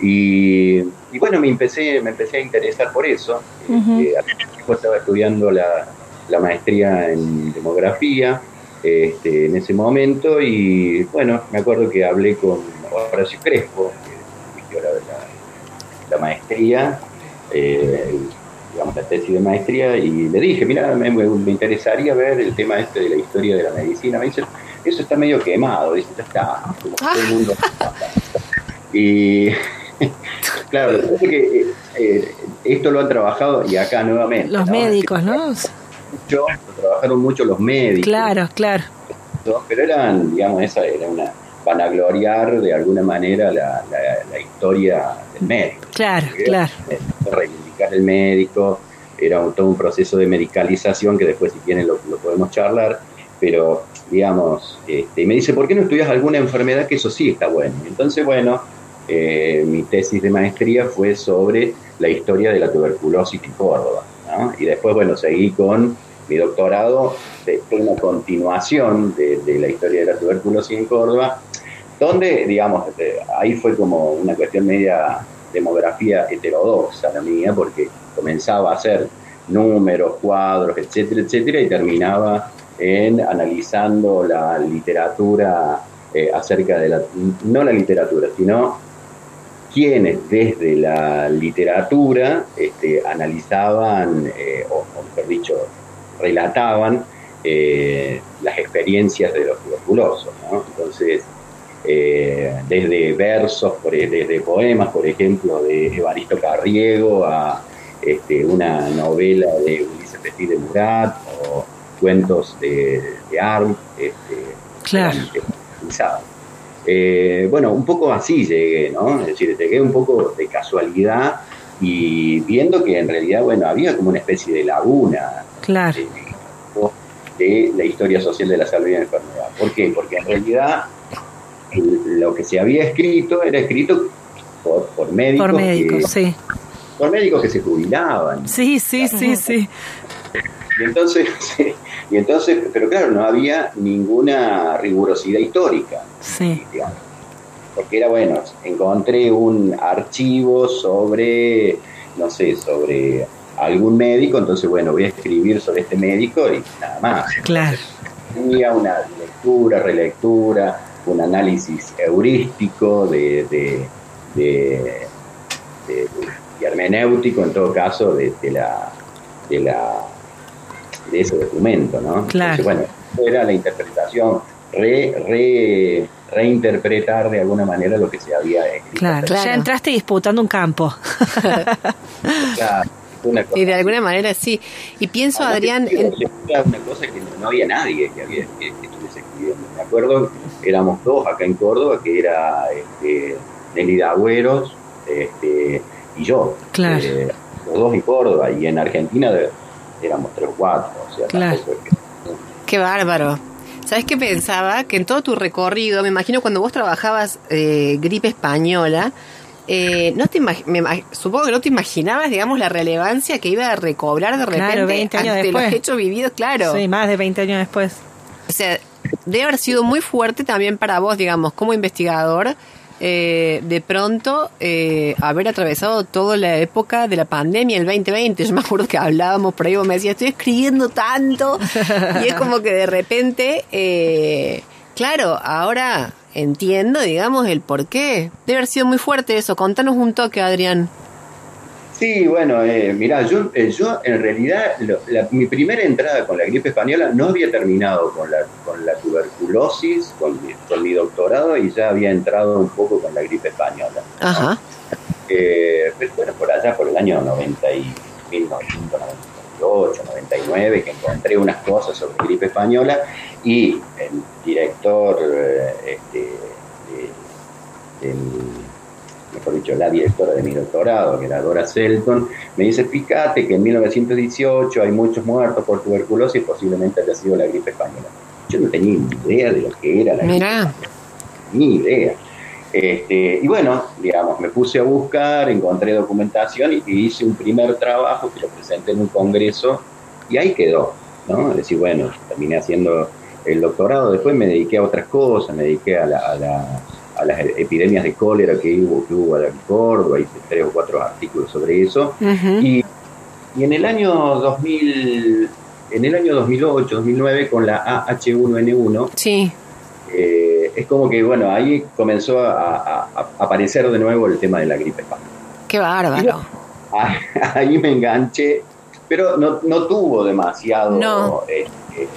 Y, 0.01 0.83
bueno, 1.19 1.41
me 1.41 1.49
empecé, 1.49 2.01
me 2.01 2.11
empecé 2.11 2.39
a 2.39 2.41
interesar 2.41 2.93
por 2.93 3.07
eso. 3.07 3.43
Uh 3.69 4.05
estaba 4.67 4.97
estudiando 4.97 5.51
la, 5.51 5.87
la 6.31 6.39
maestría 6.41 7.11
en 7.11 7.53
demografía 7.53 8.41
este, 8.83 9.47
en 9.47 9.57
ese 9.57 9.75
momento 9.75 10.41
y 10.41 11.05
bueno, 11.05 11.43
me 11.53 11.59
acuerdo 11.59 11.89
que 11.89 12.05
hablé 12.05 12.37
con 12.37 12.61
Horacio 13.13 13.39
Crespo, 13.43 13.93
que 14.71 14.81
la, 14.81 14.89
la 16.11 16.19
maestría, 16.19 16.99
eh, 17.51 18.15
digamos 18.73 18.95
la 18.95 19.03
tesis 19.03 19.33
de 19.33 19.41
maestría, 19.41 19.97
y 19.97 20.29
le 20.29 20.41
dije, 20.41 20.67
mira, 20.67 20.95
me, 20.95 21.09
interesaría 21.51 22.15
ver 22.15 22.41
el 22.41 22.55
tema 22.55 22.79
este 22.79 23.01
de 23.01 23.09
la 23.11 23.17
historia 23.17 23.57
de 23.57 23.63
la 23.63 23.71
medicina. 23.71 24.19
Me 24.19 24.27
dice, 24.27 24.43
eso 24.85 25.03
está 25.03 25.17
medio 25.17 25.43
quemado, 25.43 25.95
dice, 25.95 26.09
ya 26.17 26.25
está, 26.25 26.63
como 26.83 26.95
todo 26.97 27.21
el 27.21 27.35
mundo. 27.35 27.55
y 28.93 29.49
claro, 30.75 31.19
que 31.19 31.67
eh, 31.97 32.35
esto 32.65 32.91
lo 32.91 33.01
han 33.01 33.09
trabajado 33.09 33.65
y 33.67 33.77
acá 33.77 34.03
nuevamente. 34.03 34.49
Los 34.49 34.69
médicos, 34.69 35.23
¿no? 35.23 35.49
mucho, 35.49 36.47
trabajaron 36.81 37.21
mucho 37.21 37.45
los 37.45 37.61
médicos. 37.61 38.05
Claro, 38.05 38.49
claro. 38.55 38.85
Pero 39.69 39.83
eran, 39.83 40.35
digamos, 40.35 40.63
esa 40.63 40.85
era 40.87 41.07
una 41.07 41.33
vanagloriar 41.65 42.61
de 42.61 42.75
alguna 42.75 43.03
manera 43.03 43.51
la, 43.51 43.85
la, 44.31 44.41
historia 44.41 45.17
del 45.33 45.49
médico. 45.49 45.87
Claro, 45.95 46.27
claro. 46.45 46.73
Reivindicar 47.31 47.95
el 47.95 48.03
médico, 48.03 48.81
era 49.19 49.43
todo 49.55 49.69
un 49.69 49.77
proceso 49.77 50.17
de 50.17 50.27
medicalización 50.27 51.17
que 51.17 51.25
después 51.25 51.53
si 51.53 51.59
quieren 51.61 51.87
lo, 51.87 51.97
podemos 51.97 52.51
charlar, 52.51 53.01
pero 53.41 53.85
digamos, 54.11 54.79
este, 54.87 55.27
me 55.27 55.35
dice, 55.35 55.55
¿por 55.55 55.67
qué 55.67 55.75
no 55.75 55.83
estudias 55.83 56.09
alguna 56.09 56.39
enfermedad 56.39 56.87
que 56.87 56.97
eso 56.97 57.11
sí 57.11 57.31
está 57.31 57.49
bueno? 57.49 57.75
Entonces, 57.87 58.25
bueno, 58.25 58.63
eh, 59.07 59.65
mi 59.67 59.83
tesis 59.83 60.23
de 60.23 60.31
maestría 60.31 60.87
fue 60.87 61.15
sobre 61.15 61.75
la 61.99 62.09
historia 62.09 62.53
de 62.53 62.61
la 62.61 62.73
tuberculosis 62.73 63.43
en 63.43 63.53
Córdoba. 63.53 64.05
Y 64.59 64.65
después, 64.65 64.95
bueno, 64.95 65.17
seguí 65.17 65.51
con 65.51 65.97
mi 66.29 66.37
doctorado, 66.37 67.15
de 67.45 67.63
una 67.71 67.95
continuación 67.97 69.15
de, 69.15 69.59
la 69.59 69.69
historia 69.69 70.01
de 70.01 70.13
la 70.13 70.19
tuberculosis 70.19 70.79
en 70.79 70.87
Córdoba, 70.87 71.41
donde, 72.01 72.47
digamos, 72.47 72.89
este, 72.89 73.19
ahí 73.39 73.55
fue 73.55 73.77
como 73.77 74.13
una 74.13 74.35
cuestión 74.35 74.67
media 74.67 75.21
demografía 75.53 76.27
heterodoxa 76.29 77.13
la 77.13 77.21
mía, 77.21 77.53
porque 77.55 77.89
comenzaba 78.17 78.73
a 78.73 78.75
hacer 78.75 79.09
números, 79.49 80.15
cuadros, 80.21 80.77
etcétera, 80.79 81.21
etcétera, 81.21 81.61
y 81.61 81.69
terminaba 81.69 82.51
en 82.79 83.21
analizando 83.21 84.25
la 84.25 84.59
literatura 84.59 85.81
eh, 86.13 86.31
acerca 86.33 86.79
de 86.79 86.89
la, 86.89 87.03
no 87.45 87.63
la 87.63 87.73
literatura, 87.73 88.29
sino 88.37 88.79
quienes 89.75 90.31
desde 90.31 90.77
la 90.77 91.29
literatura 91.29 92.45
este, 92.57 93.03
analizaban, 93.05 94.33
eh, 94.39 94.65
o, 94.71 94.85
mejor 95.03 95.29
dicho, 95.29 95.55
relataban 96.21 97.05
eh, 97.43 98.21
las 98.43 98.57
experiencias 98.57 99.33
de 99.33 99.47
los 99.47 99.59
tuberculosos. 99.65 100.33
Entonces, 100.69 101.25
eh, 101.85 102.55
desde 102.69 103.13
versos, 103.15 103.75
desde 103.83 104.41
poemas, 104.41 104.89
por 104.91 105.05
ejemplo, 105.05 105.65
de 105.65 105.89
Evaristo 105.89 106.39
Carriego, 106.41 107.25
a 107.25 107.65
este, 108.01 108.45
una 108.47 108.89
novela 108.91 109.49
de 109.67 109.89
Ulises 109.93 110.21
Petit 110.23 110.51
de 110.51 110.57
Murat, 110.57 111.17
o 111.49 111.65
cuentos 112.01 112.57
de, 112.61 113.17
de 113.29 113.41
Arm, 113.41 113.75
este, 113.99 114.37
claro. 114.85 115.19
Eh, 116.87 117.49
bueno, 117.51 117.73
un 117.73 117.85
poco 117.85 118.13
así 118.13 118.45
llegué, 118.45 118.91
¿no? 118.91 119.21
Es 119.21 119.27
decir, 119.27 119.57
llegué 119.57 119.81
un 119.81 119.93
poco 119.93 120.35
de 120.37 120.47
casualidad 120.47 121.41
y 121.81 122.41
viendo 122.41 122.85
que 122.85 122.99
en 122.99 123.09
realidad, 123.09 123.43
bueno, 123.43 123.67
había 123.67 123.97
como 123.97 124.11
una 124.11 124.19
especie 124.19 124.55
de 124.55 124.65
laguna 124.65 125.45
claro. 125.61 125.99
de, 127.39 127.73
la 127.75 127.85
historia 127.85 128.21
social 128.21 128.49
de 128.49 128.57
la 128.57 128.67
salud 128.67 128.87
y 128.87 128.93
la 128.93 128.99
enfermedad. 128.99 129.49
¿Por 129.59 129.73
qué? 129.73 129.93
Porque 129.95 130.19
en 130.19 130.27
realidad 130.27 130.85
lo 131.75 132.35
que 132.35 132.45
se 132.45 132.61
había 132.61 132.85
escrito 132.85 133.43
era 133.43 133.59
escrito 133.59 134.09
por, 134.63 134.87
por 134.89 135.11
médicos. 135.13 135.47
Por 135.47 135.57
médicos, 135.57 136.11
sí. 136.11 136.35
Por 136.99 137.11
médicos 137.11 137.43
que 137.43 137.51
se 137.51 137.61
jubilaban. 137.61 138.47
Sí, 138.47 138.79
sí, 138.79 139.09
sí, 139.09 139.37
sí. 139.37 139.69
Y 140.81 140.85
entonces, 140.85 141.29
y 142.11 142.17
entonces, 142.17 142.69
pero 142.73 142.89
claro, 142.89 143.11
no 143.11 143.25
había 143.25 143.73
ninguna 143.77 144.77
rigurosidad 144.79 145.41
histórica. 145.41 146.03
Sí. 146.21 146.63
Porque 147.75 147.99
era 147.99 148.09
bueno, 148.09 148.41
encontré 148.63 149.33
un 149.33 149.75
archivo 149.81 150.69
sobre, 150.69 151.79
no 152.17 152.31
sé, 152.31 152.57
sobre 152.57 153.27
algún 153.57 153.97
médico, 153.97 154.39
entonces 154.39 154.69
bueno, 154.69 154.93
voy 154.93 155.05
a 155.05 155.09
escribir 155.09 155.61
sobre 155.61 155.83
este 155.83 155.97
médico 155.97 156.53
y 156.53 156.63
nada 156.81 156.99
más. 157.01 157.35
Claro. 157.43 157.79
Tenía 158.35 158.73
una 158.73 158.99
lectura, 159.19 159.81
relectura, 159.81 160.81
un 161.07 161.21
análisis 161.21 161.95
heurístico 161.99 163.07
de, 163.07 163.47
de, 163.51 163.87
de, 164.35 165.07
de, 165.87 166.09
hermenéutico 166.61 167.43
en 167.43 167.53
todo 167.53 167.73
caso 167.73 168.15
de, 168.15 168.33
la 168.51 168.93
de 169.49 169.61
la 169.61 170.07
de 171.15 171.21
ese 171.21 171.39
documento, 171.39 172.01
¿no? 172.01 172.27
Claro. 172.27 172.65
bueno, 172.65 172.83
era 173.25 173.45
la 173.45 173.53
interpretación, 173.53 174.41
re, 174.73 176.09
reinterpretar 176.33 177.31
de 177.31 177.41
alguna 177.41 177.65
manera 177.65 177.97
lo 177.97 178.11
que 178.11 178.19
se 178.19 178.35
había 178.35 178.67
escrito. 178.67 178.99
Claro, 178.99 179.27
ya 179.29 179.55
entraste 179.55 179.91
disputando 179.91 180.43
un 180.43 180.49
campo. 180.49 180.93
claro. 182.57 182.91
y 183.55 183.65
de 183.65 183.75
alguna 183.75 184.01
manera 184.01 184.35
sí. 184.35 184.61
Y 184.99 185.07
pienso, 185.07 185.45
Adrián. 185.45 185.89
Era 185.89 186.63
una 186.63 186.79
cosa 186.79 187.07
que 187.07 187.23
no 187.41 187.47
había 187.47 187.67
nadie 187.67 188.11
que, 188.13 188.23
había, 188.23 188.47
que, 188.59 188.69
estuviese 188.69 189.21
escribiendo. 189.21 189.67
Me 189.77 189.83
acuerdo, 189.83 190.33
éramos 190.63 191.03
dos 191.05 191.27
acá 191.27 191.45
en 191.45 191.55
Córdoba, 191.55 192.01
que 192.03 192.19
era 192.19 192.67
este, 192.73 193.37
Nelly 193.77 194.03
Agüeros 194.03 194.75
este, 195.09 195.81
y 196.17 196.25
yo. 196.25 196.57
Claro. 196.73 197.05
Eh, 197.05 197.29
los 197.67 197.75
dos 197.75 197.95
en 197.95 198.01
Córdoba. 198.01 198.51
Y 198.51 198.67
en 198.67 198.79
Argentina 198.79 199.31
éramos 200.03 200.35
tres 200.35 200.49
o 200.49 200.53
cuatro. 200.53 200.93
O 201.11 201.15
sea, 201.15 201.27
claro. 201.27 201.61
Qué 202.67 202.79
bárbaro. 202.79 203.39
¿Sabes 203.85 204.05
qué 204.05 204.17
pensaba? 204.17 204.85
Que 204.85 204.97
en 204.97 205.05
todo 205.05 205.23
tu 205.23 205.35
recorrido, 205.35 206.03
me 206.03 206.09
imagino 206.09 206.41
cuando 206.41 206.61
vos 206.61 206.73
trabajabas 206.73 207.39
eh, 207.51 207.99
gripe 208.01 208.29
española, 208.29 209.13
eh, 209.67 210.13
no 210.17 210.27
te 210.27 210.41
me, 210.41 210.55
supongo 211.13 211.47
que 211.47 211.53
no 211.53 211.61
te 211.61 211.69
imaginabas, 211.69 212.31
digamos, 212.31 212.59
la 212.59 212.69
relevancia 212.69 213.39
que 213.39 213.49
iba 213.49 213.67
a 213.67 213.77
recobrar 213.77 214.39
de 214.39 214.47
repente 214.47 214.73
claro, 214.73 214.87
20 214.87 215.17
años 215.17 215.37
ante 215.37 215.53
los 215.53 215.63
hechos 215.73 215.97
vividos, 215.97 216.33
claro. 216.35 216.75
Sí, 216.75 216.89
más 216.89 217.09
de 217.09 217.17
20 217.17 217.41
años 217.43 217.59
después. 217.59 217.97
O 218.49 218.53
sea, 218.53 218.79
debe 219.25 219.45
haber 219.45 219.59
sido 219.59 219.83
muy 219.83 220.01
fuerte 220.01 220.45
también 220.45 220.77
para 220.77 220.99
vos, 220.99 221.17
digamos, 221.17 221.53
como 221.55 221.73
investigador, 221.73 222.57
eh, 223.07 223.61
de 223.63 223.83
pronto 223.83 224.51
eh, 224.61 225.15
haber 225.21 225.49
atravesado 225.49 226.05
toda 226.05 226.39
la 226.39 226.57
época 226.57 227.07
de 227.07 227.17
la 227.17 227.27
pandemia, 227.27 227.77
el 227.77 227.85
2020. 227.85 228.43
Yo 228.47 228.55
me 228.55 228.63
acuerdo 228.63 228.89
que 228.89 228.97
hablábamos 228.97 229.53
por 229.53 229.67
ahí, 229.67 229.77
vos 229.77 229.87
me 229.87 229.93
decías, 229.93 230.13
estoy 230.13 230.29
escribiendo 230.29 230.89
tanto, 230.89 231.59
y 232.25 232.29
es 232.29 232.35
como 232.35 232.63
que 232.63 232.73
de 232.73 232.87
repente, 232.87 233.67
eh, 233.73 234.63
claro, 234.97 235.39
ahora 235.43 236.15
entiendo, 236.33 236.99
digamos, 237.03 237.47
el 237.47 237.61
por 237.61 237.89
qué. 237.89 238.31
Debe 238.47 238.61
haber 238.61 238.69
sido 238.69 238.87
muy 238.87 238.97
fuerte 238.97 239.37
eso. 239.37 239.55
Contanos 239.55 239.97
un 239.97 240.15
toque, 240.15 240.41
Adrián. 240.41 240.89
Sí, 241.99 242.27
bueno, 242.27 242.63
eh, 242.65 242.93
mirá, 242.93 243.23
yo, 243.23 243.51
eh, 243.55 243.71
yo 243.71 244.01
en 244.03 244.21
realidad, 244.21 244.77
mi 245.31 245.47
primera 245.47 245.83
entrada 245.83 246.27
con 246.27 246.37
la 246.39 246.45
gripe 246.45 246.71
española 246.71 247.11
no 247.15 247.27
había 247.27 247.51
terminado 247.51 248.13
con 248.13 248.31
la, 248.31 248.39
con 248.65 248.85
la 248.85 248.95
tuberculosis, 248.97 250.13
con 250.19 250.45
mi, 250.45 250.55
con 250.69 250.83
mi 250.83 250.93
doctorado, 250.93 251.57
y 251.57 251.71
ya 251.71 251.91
había 251.91 252.11
entrado 252.11 252.59
un 252.59 252.69
poco 252.69 253.01
con 253.01 253.15
la 253.15 253.23
gripe 253.23 253.49
española. 253.49 254.03
Ajá. 254.21 254.59
Eh, 255.29 255.93
pero 255.99 256.13
bueno, 256.17 256.33
por 256.35 256.51
allá, 256.51 256.77
por 256.77 256.89
el 256.89 256.97
año 256.97 257.21
90 257.21 257.73
y 257.73 257.95
1994. 258.31 259.35
98, 259.61 260.03
99, 260.07 260.83
que 260.83 260.91
encontré 260.91 261.37
unas 261.37 261.57
cosas 261.65 261.97
sobre 261.97 262.27
gripe 262.27 262.47
española 262.47 263.01
y 263.43 263.81
el 263.99 264.23
director, 264.45 265.19
eh, 265.23 265.99
este, 266.13 266.31
mejor 269.35 269.55
dicho, 269.55 269.75
la 269.75 269.91
directora 269.91 270.33
de 270.33 270.43
mi 270.43 270.53
doctorado, 270.53 271.19
que 271.19 271.27
era 271.27 271.43
Dora 271.43 271.67
Selton, 271.67 272.29
me 272.57 272.65
dice, 272.65 272.85
fíjate 272.85 273.47
que 273.47 273.55
en 273.55 273.63
1918 273.63 274.83
hay 274.83 274.91
muchos 274.93 275.25
muertos 275.25 275.65
por 275.65 275.83
tuberculosis, 275.83 276.43
posiblemente 276.43 277.03
haya 277.03 277.15
sido 277.15 277.37
la 277.37 277.47
gripe 277.47 277.71
española. 277.71 278.07
Yo 278.49 278.61
no 278.61 278.69
tenía 278.69 278.99
ni 278.99 279.33
idea 279.33 279.53
de 279.53 279.63
lo 279.63 279.71
que 279.81 280.01
era 280.01 280.15
la 280.15 280.25
gripe 280.25 280.45
española. 280.45 280.75
Ni 281.53 281.77
idea. 281.77 282.15
Este, 282.75 283.39
y 283.41 283.47
bueno, 283.47 283.85
digamos, 284.01 284.41
me 284.41 284.49
puse 284.49 284.81
a 284.81 284.83
buscar, 284.83 285.49
encontré 285.49 285.93
documentación 285.93 286.73
y, 286.73 286.83
hice 286.87 287.25
un 287.25 287.37
primer 287.37 287.77
trabajo 287.77 288.33
que 288.35 288.41
lo 288.41 288.49
presenté 288.49 288.91
en 288.91 289.03
un 289.03 289.07
congreso 289.07 289.81
y 290.29 290.39
ahí 290.39 290.55
quedó, 290.55 290.93
¿no? 291.29 291.53
Es 291.53 291.59
decir, 291.59 291.79
bueno, 291.79 292.11
terminé 292.29 292.57
haciendo 292.57 293.09
el 293.45 293.61
doctorado, 293.61 294.11
después 294.11 294.35
me 294.35 294.49
dediqué 294.49 294.79
a 294.79 294.83
otras 294.83 295.07
cosas, 295.07 295.55
me 295.55 295.63
dediqué 295.63 295.97
a, 295.97 296.09
las 297.25 297.41
epidemias 297.41 298.03
de 298.05 298.15
cólera 298.15 298.59
que 298.59 298.81
hubo, 298.81 299.07
que 299.07 299.15
hubo 299.15 299.39
en 299.39 299.53
Córdoba, 299.69 300.19
hice 300.19 300.39
tres 300.49 300.65
o 300.65 300.71
cuatro 300.71 301.03
artículos 301.03 301.51
sobre 301.51 301.83
eso. 301.83 302.15
y, 302.21 302.85
y, 303.57 303.65
en 303.65 303.73
el 303.73 303.85
año 303.85 304.13
2000, 304.13 305.49
en 305.91 306.05
el 306.05 306.15
año 306.15 306.35
2008, 306.35 306.97
2009, 306.97 307.49
con 307.49 307.67
la 307.67 308.07
AH1N1, 308.07 309.11
sí. 309.15 309.53
Eh, 310.13 310.73
es 310.75 310.87
como 310.87 311.09
que, 311.09 311.23
bueno, 311.23 311.51
ahí 311.51 311.85
comenzó 311.97 312.39
a, 312.41 313.09
aparecer 313.39 313.91
de 313.91 313.99
nuevo 313.99 314.27
el 314.27 314.39
tema 314.39 314.61
de 314.61 314.67
la 314.67 314.77
gripe. 314.77 315.05
Qué 315.67 315.79
bárbaro. 315.79 316.41
ahí 317.55 317.79
me 317.79 317.93
enganché, 317.93 318.63
pero 319.09 319.37
no, 319.37 319.87
tuvo 319.87 320.25
demasiado... 320.25 321.45
Este, 321.49 322.09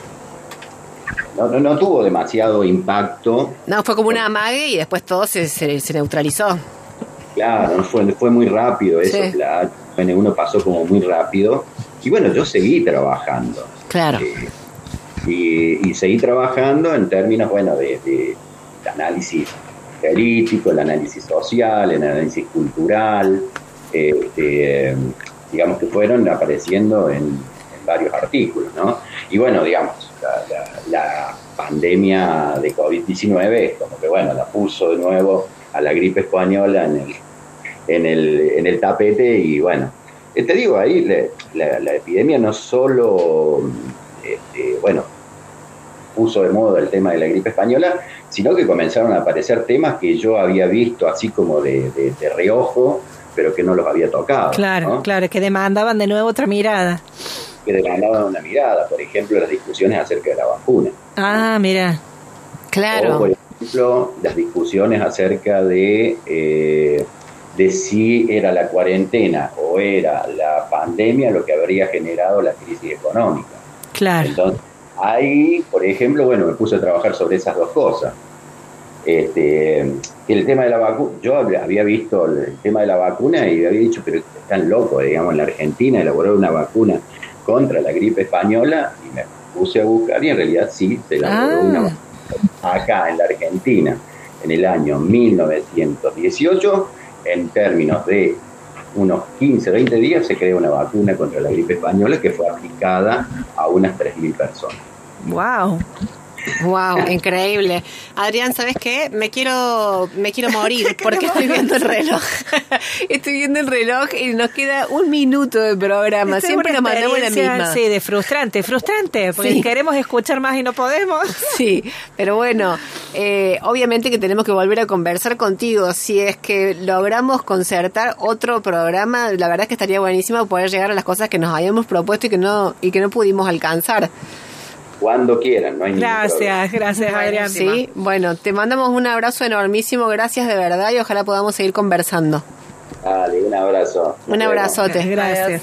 no. 1.37 1.59
no, 1.59 1.77
tuvo 1.77 2.03
demasiado 2.03 2.63
impacto. 2.63 3.53
No, 3.67 3.83
fue 3.83 3.95
como 3.95 4.09
una 4.09 4.25
amague 4.25 4.67
y 4.67 4.77
después 4.77 5.03
todo 5.03 5.27
se, 5.27 5.47
se, 5.47 5.93
neutralizó. 5.93 6.57
Claro, 7.35 7.83
fue, 7.83 8.11
fue 8.13 8.29
muy 8.29 8.47
rápido 8.47 8.99
eso. 8.99 9.17
La 9.35 9.69
N1 9.97 10.35
pasó 10.35 10.63
como 10.63 10.85
muy 10.85 11.01
rápido. 11.01 11.65
Y 12.03 12.09
bueno, 12.09 12.33
yo 12.33 12.45
seguí 12.45 12.83
trabajando. 12.83 13.65
Claro. 13.87 14.19
Eh, 14.19 14.49
y, 15.27 15.93
seguí 15.93 16.17
trabajando 16.17 16.93
en 16.93 17.09
términos, 17.09 17.49
bueno, 17.49 17.75
de 17.75 18.35
el 18.83 18.87
análisis 18.87 19.49
político, 20.01 20.71
el 20.71 20.79
análisis 20.79 21.23
social, 21.23 21.91
el 21.91 22.03
análisis 22.03 22.45
cultural, 22.47 23.41
este, 23.91 24.95
digamos 25.51 25.79
que 25.79 25.87
fueron 25.87 26.27
apareciendo 26.29 27.09
en, 27.09 27.39
varios 27.85 28.13
artículos, 28.13 28.73
¿no? 28.75 28.97
Y 29.29 29.37
bueno, 29.37 29.63
digamos, 29.63 30.06
la, 30.89 31.35
pandemia 31.55 32.59
de 32.61 32.75
COVID-19 32.75 33.77
como 33.79 33.99
que, 33.99 34.07
bueno, 34.07 34.33
la 34.33 34.45
puso 34.45 34.91
de 34.91 34.97
nuevo 34.97 35.47
a 35.73 35.81
la 35.81 35.91
gripe 35.91 36.19
española 36.19 36.85
en 36.85 36.97
el, 36.97 37.15
en 37.87 38.05
el, 38.05 38.39
en 38.57 38.67
el 38.67 38.79
tapete 38.79 39.39
y 39.39 39.59
bueno, 39.59 39.91
eh, 40.35 40.43
te 40.43 40.53
digo, 40.53 40.77
ahí 40.77 41.03
la, 41.55 41.79
la 41.79 41.95
epidemia 41.95 42.37
no 42.37 42.53
solo, 42.53 43.61
este, 44.23 44.77
bueno, 44.81 45.03
puso 46.17 46.41
de 46.41 46.49
moda 46.49 46.79
el 46.79 46.89
tema 46.89 47.11
de 47.11 47.19
la 47.19 47.27
gripe 47.27 47.49
española, 47.49 48.01
sino 48.27 48.55
que 48.55 48.65
comenzaron 48.65 49.13
a 49.13 49.17
aparecer 49.17 49.63
temas 49.65 49.99
que 49.99 50.17
yo 50.17 50.37
había 50.37 50.65
visto 50.65 51.07
así 51.07 51.29
como 51.29 51.61
de, 51.61 51.91
reojo, 52.35 53.01
pero 53.35 53.53
que 53.53 53.61
no 53.61 53.75
los 53.75 53.85
había 53.85 54.09
tocado. 54.09 54.51
Claro, 54.51 55.01
claro, 55.03 55.29
que 55.29 55.39
demandaban 55.39 55.99
de 55.99 56.07
nuevo 56.07 56.27
otra 56.27 56.47
mirada. 56.47 56.99
Que 57.67 57.73
demandaban 57.73 58.23
una 58.23 58.39
mirada, 58.39 58.87
por 58.87 59.01
ejemplo, 59.01 59.39
las 59.39 59.49
discusiones 59.49 59.99
acerca 59.99 60.29
de 60.29 60.35
la 60.37 60.45
vacuna. 60.45 60.89
Ah, 61.17 61.57
mira, 61.59 61.99
claro. 62.69 63.15
O, 63.15 63.19
por 63.19 63.31
ejemplo, 63.31 64.13
las 64.23 64.35
discusiones 64.35 65.01
acerca 65.01 65.63
de, 65.63 66.17
eh, 66.25 67.05
de 67.57 67.69
si 67.69 68.27
era 68.29 68.51
la 68.53 68.69
cuarentena 68.69 69.51
o 69.57 69.79
era 69.79 70.25
la 70.27 70.69
pandemia 70.69 71.29
lo 71.31 71.43
que 71.43 71.53
habría 71.53 71.87
generado 71.87 72.41
la 72.41 72.53
crisis 72.53 72.93
económica. 72.93 73.49
Claro. 73.93 74.29
Entonces, 74.29 74.61
Ahí, 74.99 75.63
por 75.69 75.85
ejemplo, 75.85 76.25
bueno, 76.25 76.45
me 76.45 76.53
puse 76.53 76.75
a 76.75 76.81
trabajar 76.81 77.13
sobre 77.13 77.35
esas 77.35 77.55
dos 77.55 77.69
cosas. 77.69 78.13
Este, 79.05 79.81
el 80.27 80.45
tema 80.45 80.63
de 80.63 80.69
la 80.69 80.79
vacuna, 80.79 81.11
yo 81.21 81.37
había 81.37 81.83
visto 81.83 82.25
el 82.25 82.57
tema 82.61 82.81
de 82.81 82.87
la 82.87 82.97
vacuna 82.97 83.47
y 83.47 83.65
había 83.65 83.79
dicho, 83.79 84.01
pero 84.03 84.17
están 84.17 84.69
locos, 84.69 85.03
digamos, 85.03 85.31
en 85.31 85.37
la 85.37 85.43
Argentina 85.43 86.01
elaborar 86.01 86.33
una 86.33 86.51
vacuna 86.51 86.99
contra 87.47 87.79
la 87.79 87.93
gripe 87.93 88.23
española 88.23 88.91
y 89.09 89.15
me 89.15 89.23
puse 89.55 89.79
a 89.81 89.85
buscar 89.85 90.21
y 90.21 90.29
en 90.29 90.35
realidad 90.35 90.69
sí 90.69 90.99
se 91.07 91.15
elaboró 91.15 91.61
una 91.61 91.81
vacuna 91.83 91.97
acá 92.61 93.09
en 93.09 93.17
la 93.17 93.23
Argentina 93.23 93.97
en 94.43 94.51
el 94.51 94.65
año 94.65 94.99
1918 94.99 96.89
en 97.23 97.47
términos 97.47 98.05
de 98.05 98.35
unos 98.95 99.23
15, 99.39 99.71
20 99.71 99.95
días 99.95 100.27
se 100.27 100.35
creó 100.35 100.57
una 100.57 100.69
vacuna 100.69 101.15
contra 101.15 101.39
la 101.39 101.49
gripe 101.49 101.75
española 101.75 102.19
que 102.19 102.31
fue 102.31 102.49
aplicada 102.49 103.25
a 103.55 103.67
unas 103.67 103.97
3.000 103.97 104.33
personas. 104.35 104.77
Wow. 105.25 105.79
Wow, 106.63 107.07
increíble. 107.09 107.83
Adrián, 108.15 108.53
¿sabes 108.53 108.75
qué? 108.79 109.09
Me 109.09 109.29
quiero, 109.29 110.09
me 110.15 110.31
quiero 110.31 110.49
morir 110.49 110.95
porque 111.03 111.27
estoy 111.27 111.47
viendo 111.47 111.75
el 111.75 111.81
reloj. 111.81 112.21
estoy 113.09 113.33
viendo 113.33 113.59
el 113.59 113.67
reloj 113.67 114.09
y 114.19 114.33
nos 114.33 114.51
queda 114.51 114.87
un 114.87 115.09
minuto 115.09 115.59
de 115.59 115.75
programa. 115.75 116.41
Siempre 116.41 116.73
nos 116.73 116.81
mandamos 116.81 117.19
la 117.19 117.29
misma. 117.29 117.73
Sí, 117.73 117.81
de 117.81 117.99
frustrante, 117.99 118.63
frustrante, 118.63 119.33
porque 119.33 119.61
queremos 119.61 119.95
escuchar 119.95 120.39
más 120.39 120.55
y 120.55 120.63
no 120.63 120.73
podemos. 120.73 121.27
sí, 121.57 121.83
pero 122.15 122.35
bueno, 122.35 122.77
eh, 123.13 123.59
obviamente 123.63 124.09
que 124.09 124.17
tenemos 124.17 124.45
que 124.45 124.51
volver 124.51 124.79
a 124.79 124.85
conversar 124.85 125.37
contigo. 125.37 125.93
Si 125.93 126.19
es 126.19 126.37
que 126.37 126.75
logramos 126.75 127.43
concertar 127.43 128.15
otro 128.19 128.61
programa, 128.61 129.31
la 129.31 129.47
verdad 129.47 129.63
es 129.63 129.67
que 129.67 129.73
estaría 129.73 129.99
buenísimo 129.99 130.45
poder 130.47 130.69
llegar 130.69 130.91
a 130.91 130.93
las 130.93 131.03
cosas 131.03 131.29
que 131.29 131.39
nos 131.39 131.53
habíamos 131.53 131.85
propuesto 131.85 132.27
y 132.27 132.29
que 132.29 132.37
no, 132.37 132.75
y 132.81 132.91
que 132.91 132.99
no 132.99 133.09
pudimos 133.09 133.47
alcanzar 133.47 134.09
cuando 134.99 135.39
quieran, 135.39 135.77
no 135.79 135.85
hay 135.85 135.93
Gracias, 135.93 136.71
gracias 136.71 137.13
Adrián. 137.13 137.49
Sí, 137.49 137.89
bueno, 137.95 138.35
te 138.35 138.53
mandamos 138.53 138.89
un 138.89 139.07
abrazo 139.07 139.45
enormísimo, 139.45 140.07
gracias 140.07 140.47
de 140.47 140.55
verdad 140.55 140.91
y 140.91 140.99
ojalá 140.99 141.23
podamos 141.23 141.55
seguir 141.55 141.73
conversando. 141.73 142.43
Dale, 143.03 143.43
un 143.43 143.53
abrazo. 143.53 144.17
un 144.27 144.41
abrazote. 144.41 145.05
Gracias. 145.05 145.61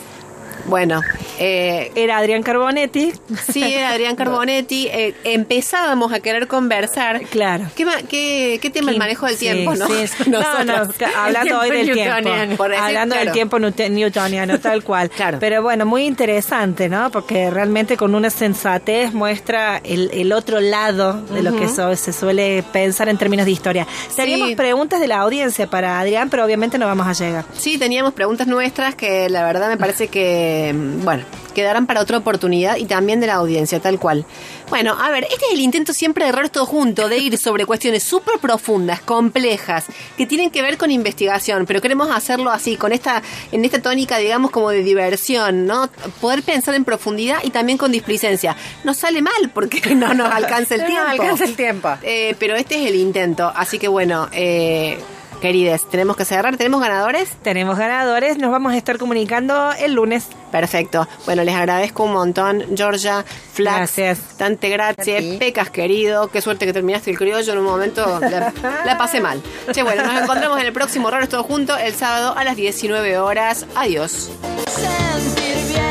Bueno, 0.67 1.03
eh, 1.39 1.93
era 1.95 2.19
Adrián 2.19 2.43
Carbonetti. 2.43 3.13
Sí, 3.53 3.63
era 3.63 3.91
Adrián 3.91 4.17
Carbonetti. 4.17 4.89
Eh, 4.89 5.15
empezábamos 5.25 6.13
a 6.13 6.21
querer 6.21 6.47
conversar. 6.47 7.23
Claro. 7.23 7.67
¿Qué, 7.75 8.59
qué, 8.61 8.71
tema 8.71 8.91
el 8.91 8.99
manejo 8.99 9.27
del 9.27 9.39
tiempo, 9.39 9.75
no? 9.75 9.87
no, 10.27 10.65
no, 10.65 10.75
hablando 11.17 11.61
hoy 11.61 11.71
del 11.71 11.93
tiempo. 11.93 12.71
hablando 12.79 13.17
del 13.17 13.33
tiempo 13.33 13.59
newtoniano, 13.59 14.59
tal 14.61 14.83
cual. 14.83 15.11
Claro. 15.15 15.39
Pero 15.39 15.63
bueno, 15.63 15.87
muy 15.87 16.07
interesante, 16.07 16.89
¿no? 16.89 17.11
Porque 17.11 17.49
realmente 17.49 17.97
con 17.97 18.15
una 18.15 18.31
sensatez 18.31 19.13
muestra 19.13 19.81
el, 19.85 20.11
el 20.13 20.33
otro 20.33 20.61
lado 20.61 21.23
de 21.31 21.43
lo 21.43 21.55
que 21.57 21.69
se 21.69 22.13
suele 22.13 22.65
pensar 22.73 23.09
en 23.09 23.17
términos 23.17 23.47
de 23.47 23.53
historia. 23.53 23.87
Teníamos 24.15 24.53
preguntas 24.53 25.01
de 25.01 25.09
la 25.09 25.19
audiencia 25.19 25.69
para 25.69 26.01
Adrián, 26.01 26.31
pero 26.31 26.45
obviamente 26.45 26.79
no 26.79 26.87
vamos 26.87 27.07
a 27.07 27.13
llegar. 27.13 27.45
Sí, 27.55 27.79
teníamos 27.79 28.13
preguntas 28.13 28.47
nuestras 28.47 28.95
que 28.95 29.29
la 29.29 29.45
verdad 29.45 29.69
me 29.69 29.77
parece 29.77 30.09
que, 30.09 30.54
bueno, 31.03 31.25
quedarán 31.55 31.87
para 31.87 32.01
otra 32.01 32.19
oportunidad 32.19 32.77
y 32.77 32.85
también 32.85 33.21
de 33.21 33.29
la 33.29 33.35
audiencia, 33.35 33.81
tal 33.81 33.99
cual. 33.99 34.27
Bueno, 34.69 34.97
a 35.01 35.11
ver, 35.11 35.25
este 35.25 35.47
es 35.47 35.53
el 35.53 35.61
intento 35.61 35.93
siempre 35.93 36.25
de 36.25 36.31
error 36.31 36.49
todo 36.49 36.67
junto, 36.67 37.09
de 37.09 37.19
ir 37.19 37.39
sobre 37.39 37.65
cuestiones 37.67 38.03
súper 38.03 38.39
profundas, 38.39 39.01
complejas, 39.01 39.87
que 40.17 40.27
tienen 40.27 40.51
que 40.51 40.63
ver 40.63 40.77
con 40.77 40.91
investigación, 40.91 41.65
pero 41.67 41.81
queremos 41.81 42.11
hacerlo 42.11 42.51
así, 42.51 42.77
con 42.77 42.93
esta, 42.93 43.23
en 43.53 43.65
esta 43.65 43.81
tónica, 43.81 44.19
digamos, 44.19 44.51
como 44.51 44.71
de 44.71 44.83
diversión, 44.83 45.67
¿no? 45.67 45.89
Poder 46.21 46.43
pensar 46.43 46.75
en 46.75 46.85
profundidad 46.85 47.39
y 47.43 47.51
también 47.51 47.79
con 47.79 47.93
displicencia. 47.93 48.57
Nos 48.83 48.99
sale 48.99 49.23
mal 49.23 49.51
porque 49.55 49.81
no 49.95 50.15
nos 50.15 50.33
alcanza 50.33 50.75
el 50.75 50.85
tiempo. 50.85 51.05
No 51.05 51.09
alcanza 51.09 51.45
el 51.45 51.57
tiempo. 51.57 51.89
Eh, 52.03 52.35
pero 52.39 52.57
este 52.57 52.83
es 52.83 52.91
el 52.91 52.97
intento, 52.97 53.51
así 53.55 53.79
que 53.79 53.89
bueno, 53.89 54.29
eh, 54.33 54.99
Querides, 55.41 55.89
tenemos 55.89 56.17
que 56.17 56.25
cerrar. 56.25 56.57
¿Tenemos 56.57 56.81
ganadores? 56.81 57.31
Tenemos 57.43 57.79
ganadores. 57.79 58.39
Nos 58.39 58.51
vamos 58.51 58.73
a 58.73 58.77
estar 58.77 58.99
comunicando 58.99 59.73
el 59.79 59.95
lunes. 59.95 60.29
Perfecto. 60.51 61.07
Bueno, 61.27 61.45
les 61.45 61.55
agradezco 61.55 62.05
un 62.05 62.13
montón, 62.13 62.65
Georgia, 62.77 63.25
Flax. 63.53 63.77
Gracias. 63.77 64.19
Tante 64.39 64.69
gracias. 64.71 65.23
Pecas, 65.39 65.71
querido. 65.71 66.29
Qué 66.29 66.41
suerte 66.41 66.65
que 66.67 66.73
terminaste 66.73 67.11
el 67.11 67.19
criollo 67.19 67.53
en 67.53 67.59
un 67.59 67.65
momento. 67.65 68.21
La, 68.21 68.97
pasé 68.97 69.21
mal. 69.21 69.43
Che, 69.73 69.83
bueno, 69.83 70.05
nos 70.05 70.23
encontramos 70.23 70.61
en 70.61 70.67
el 70.67 70.73
próximo 70.73 71.11
Raros 71.11 71.29
Todos 71.29 71.47
Juntos 71.47 71.79
el 71.83 71.95
sábado 71.95 72.35
a 72.37 72.45
las 72.45 72.57
19 72.57 73.19
horas. 73.19 73.67
Adiós. 73.75 74.31
Sentir 74.69 75.57
bien, 75.69 75.85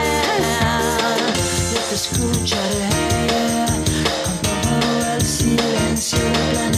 escucharé, 1.94 2.90
el 5.16 5.22
silencio 5.22 6.73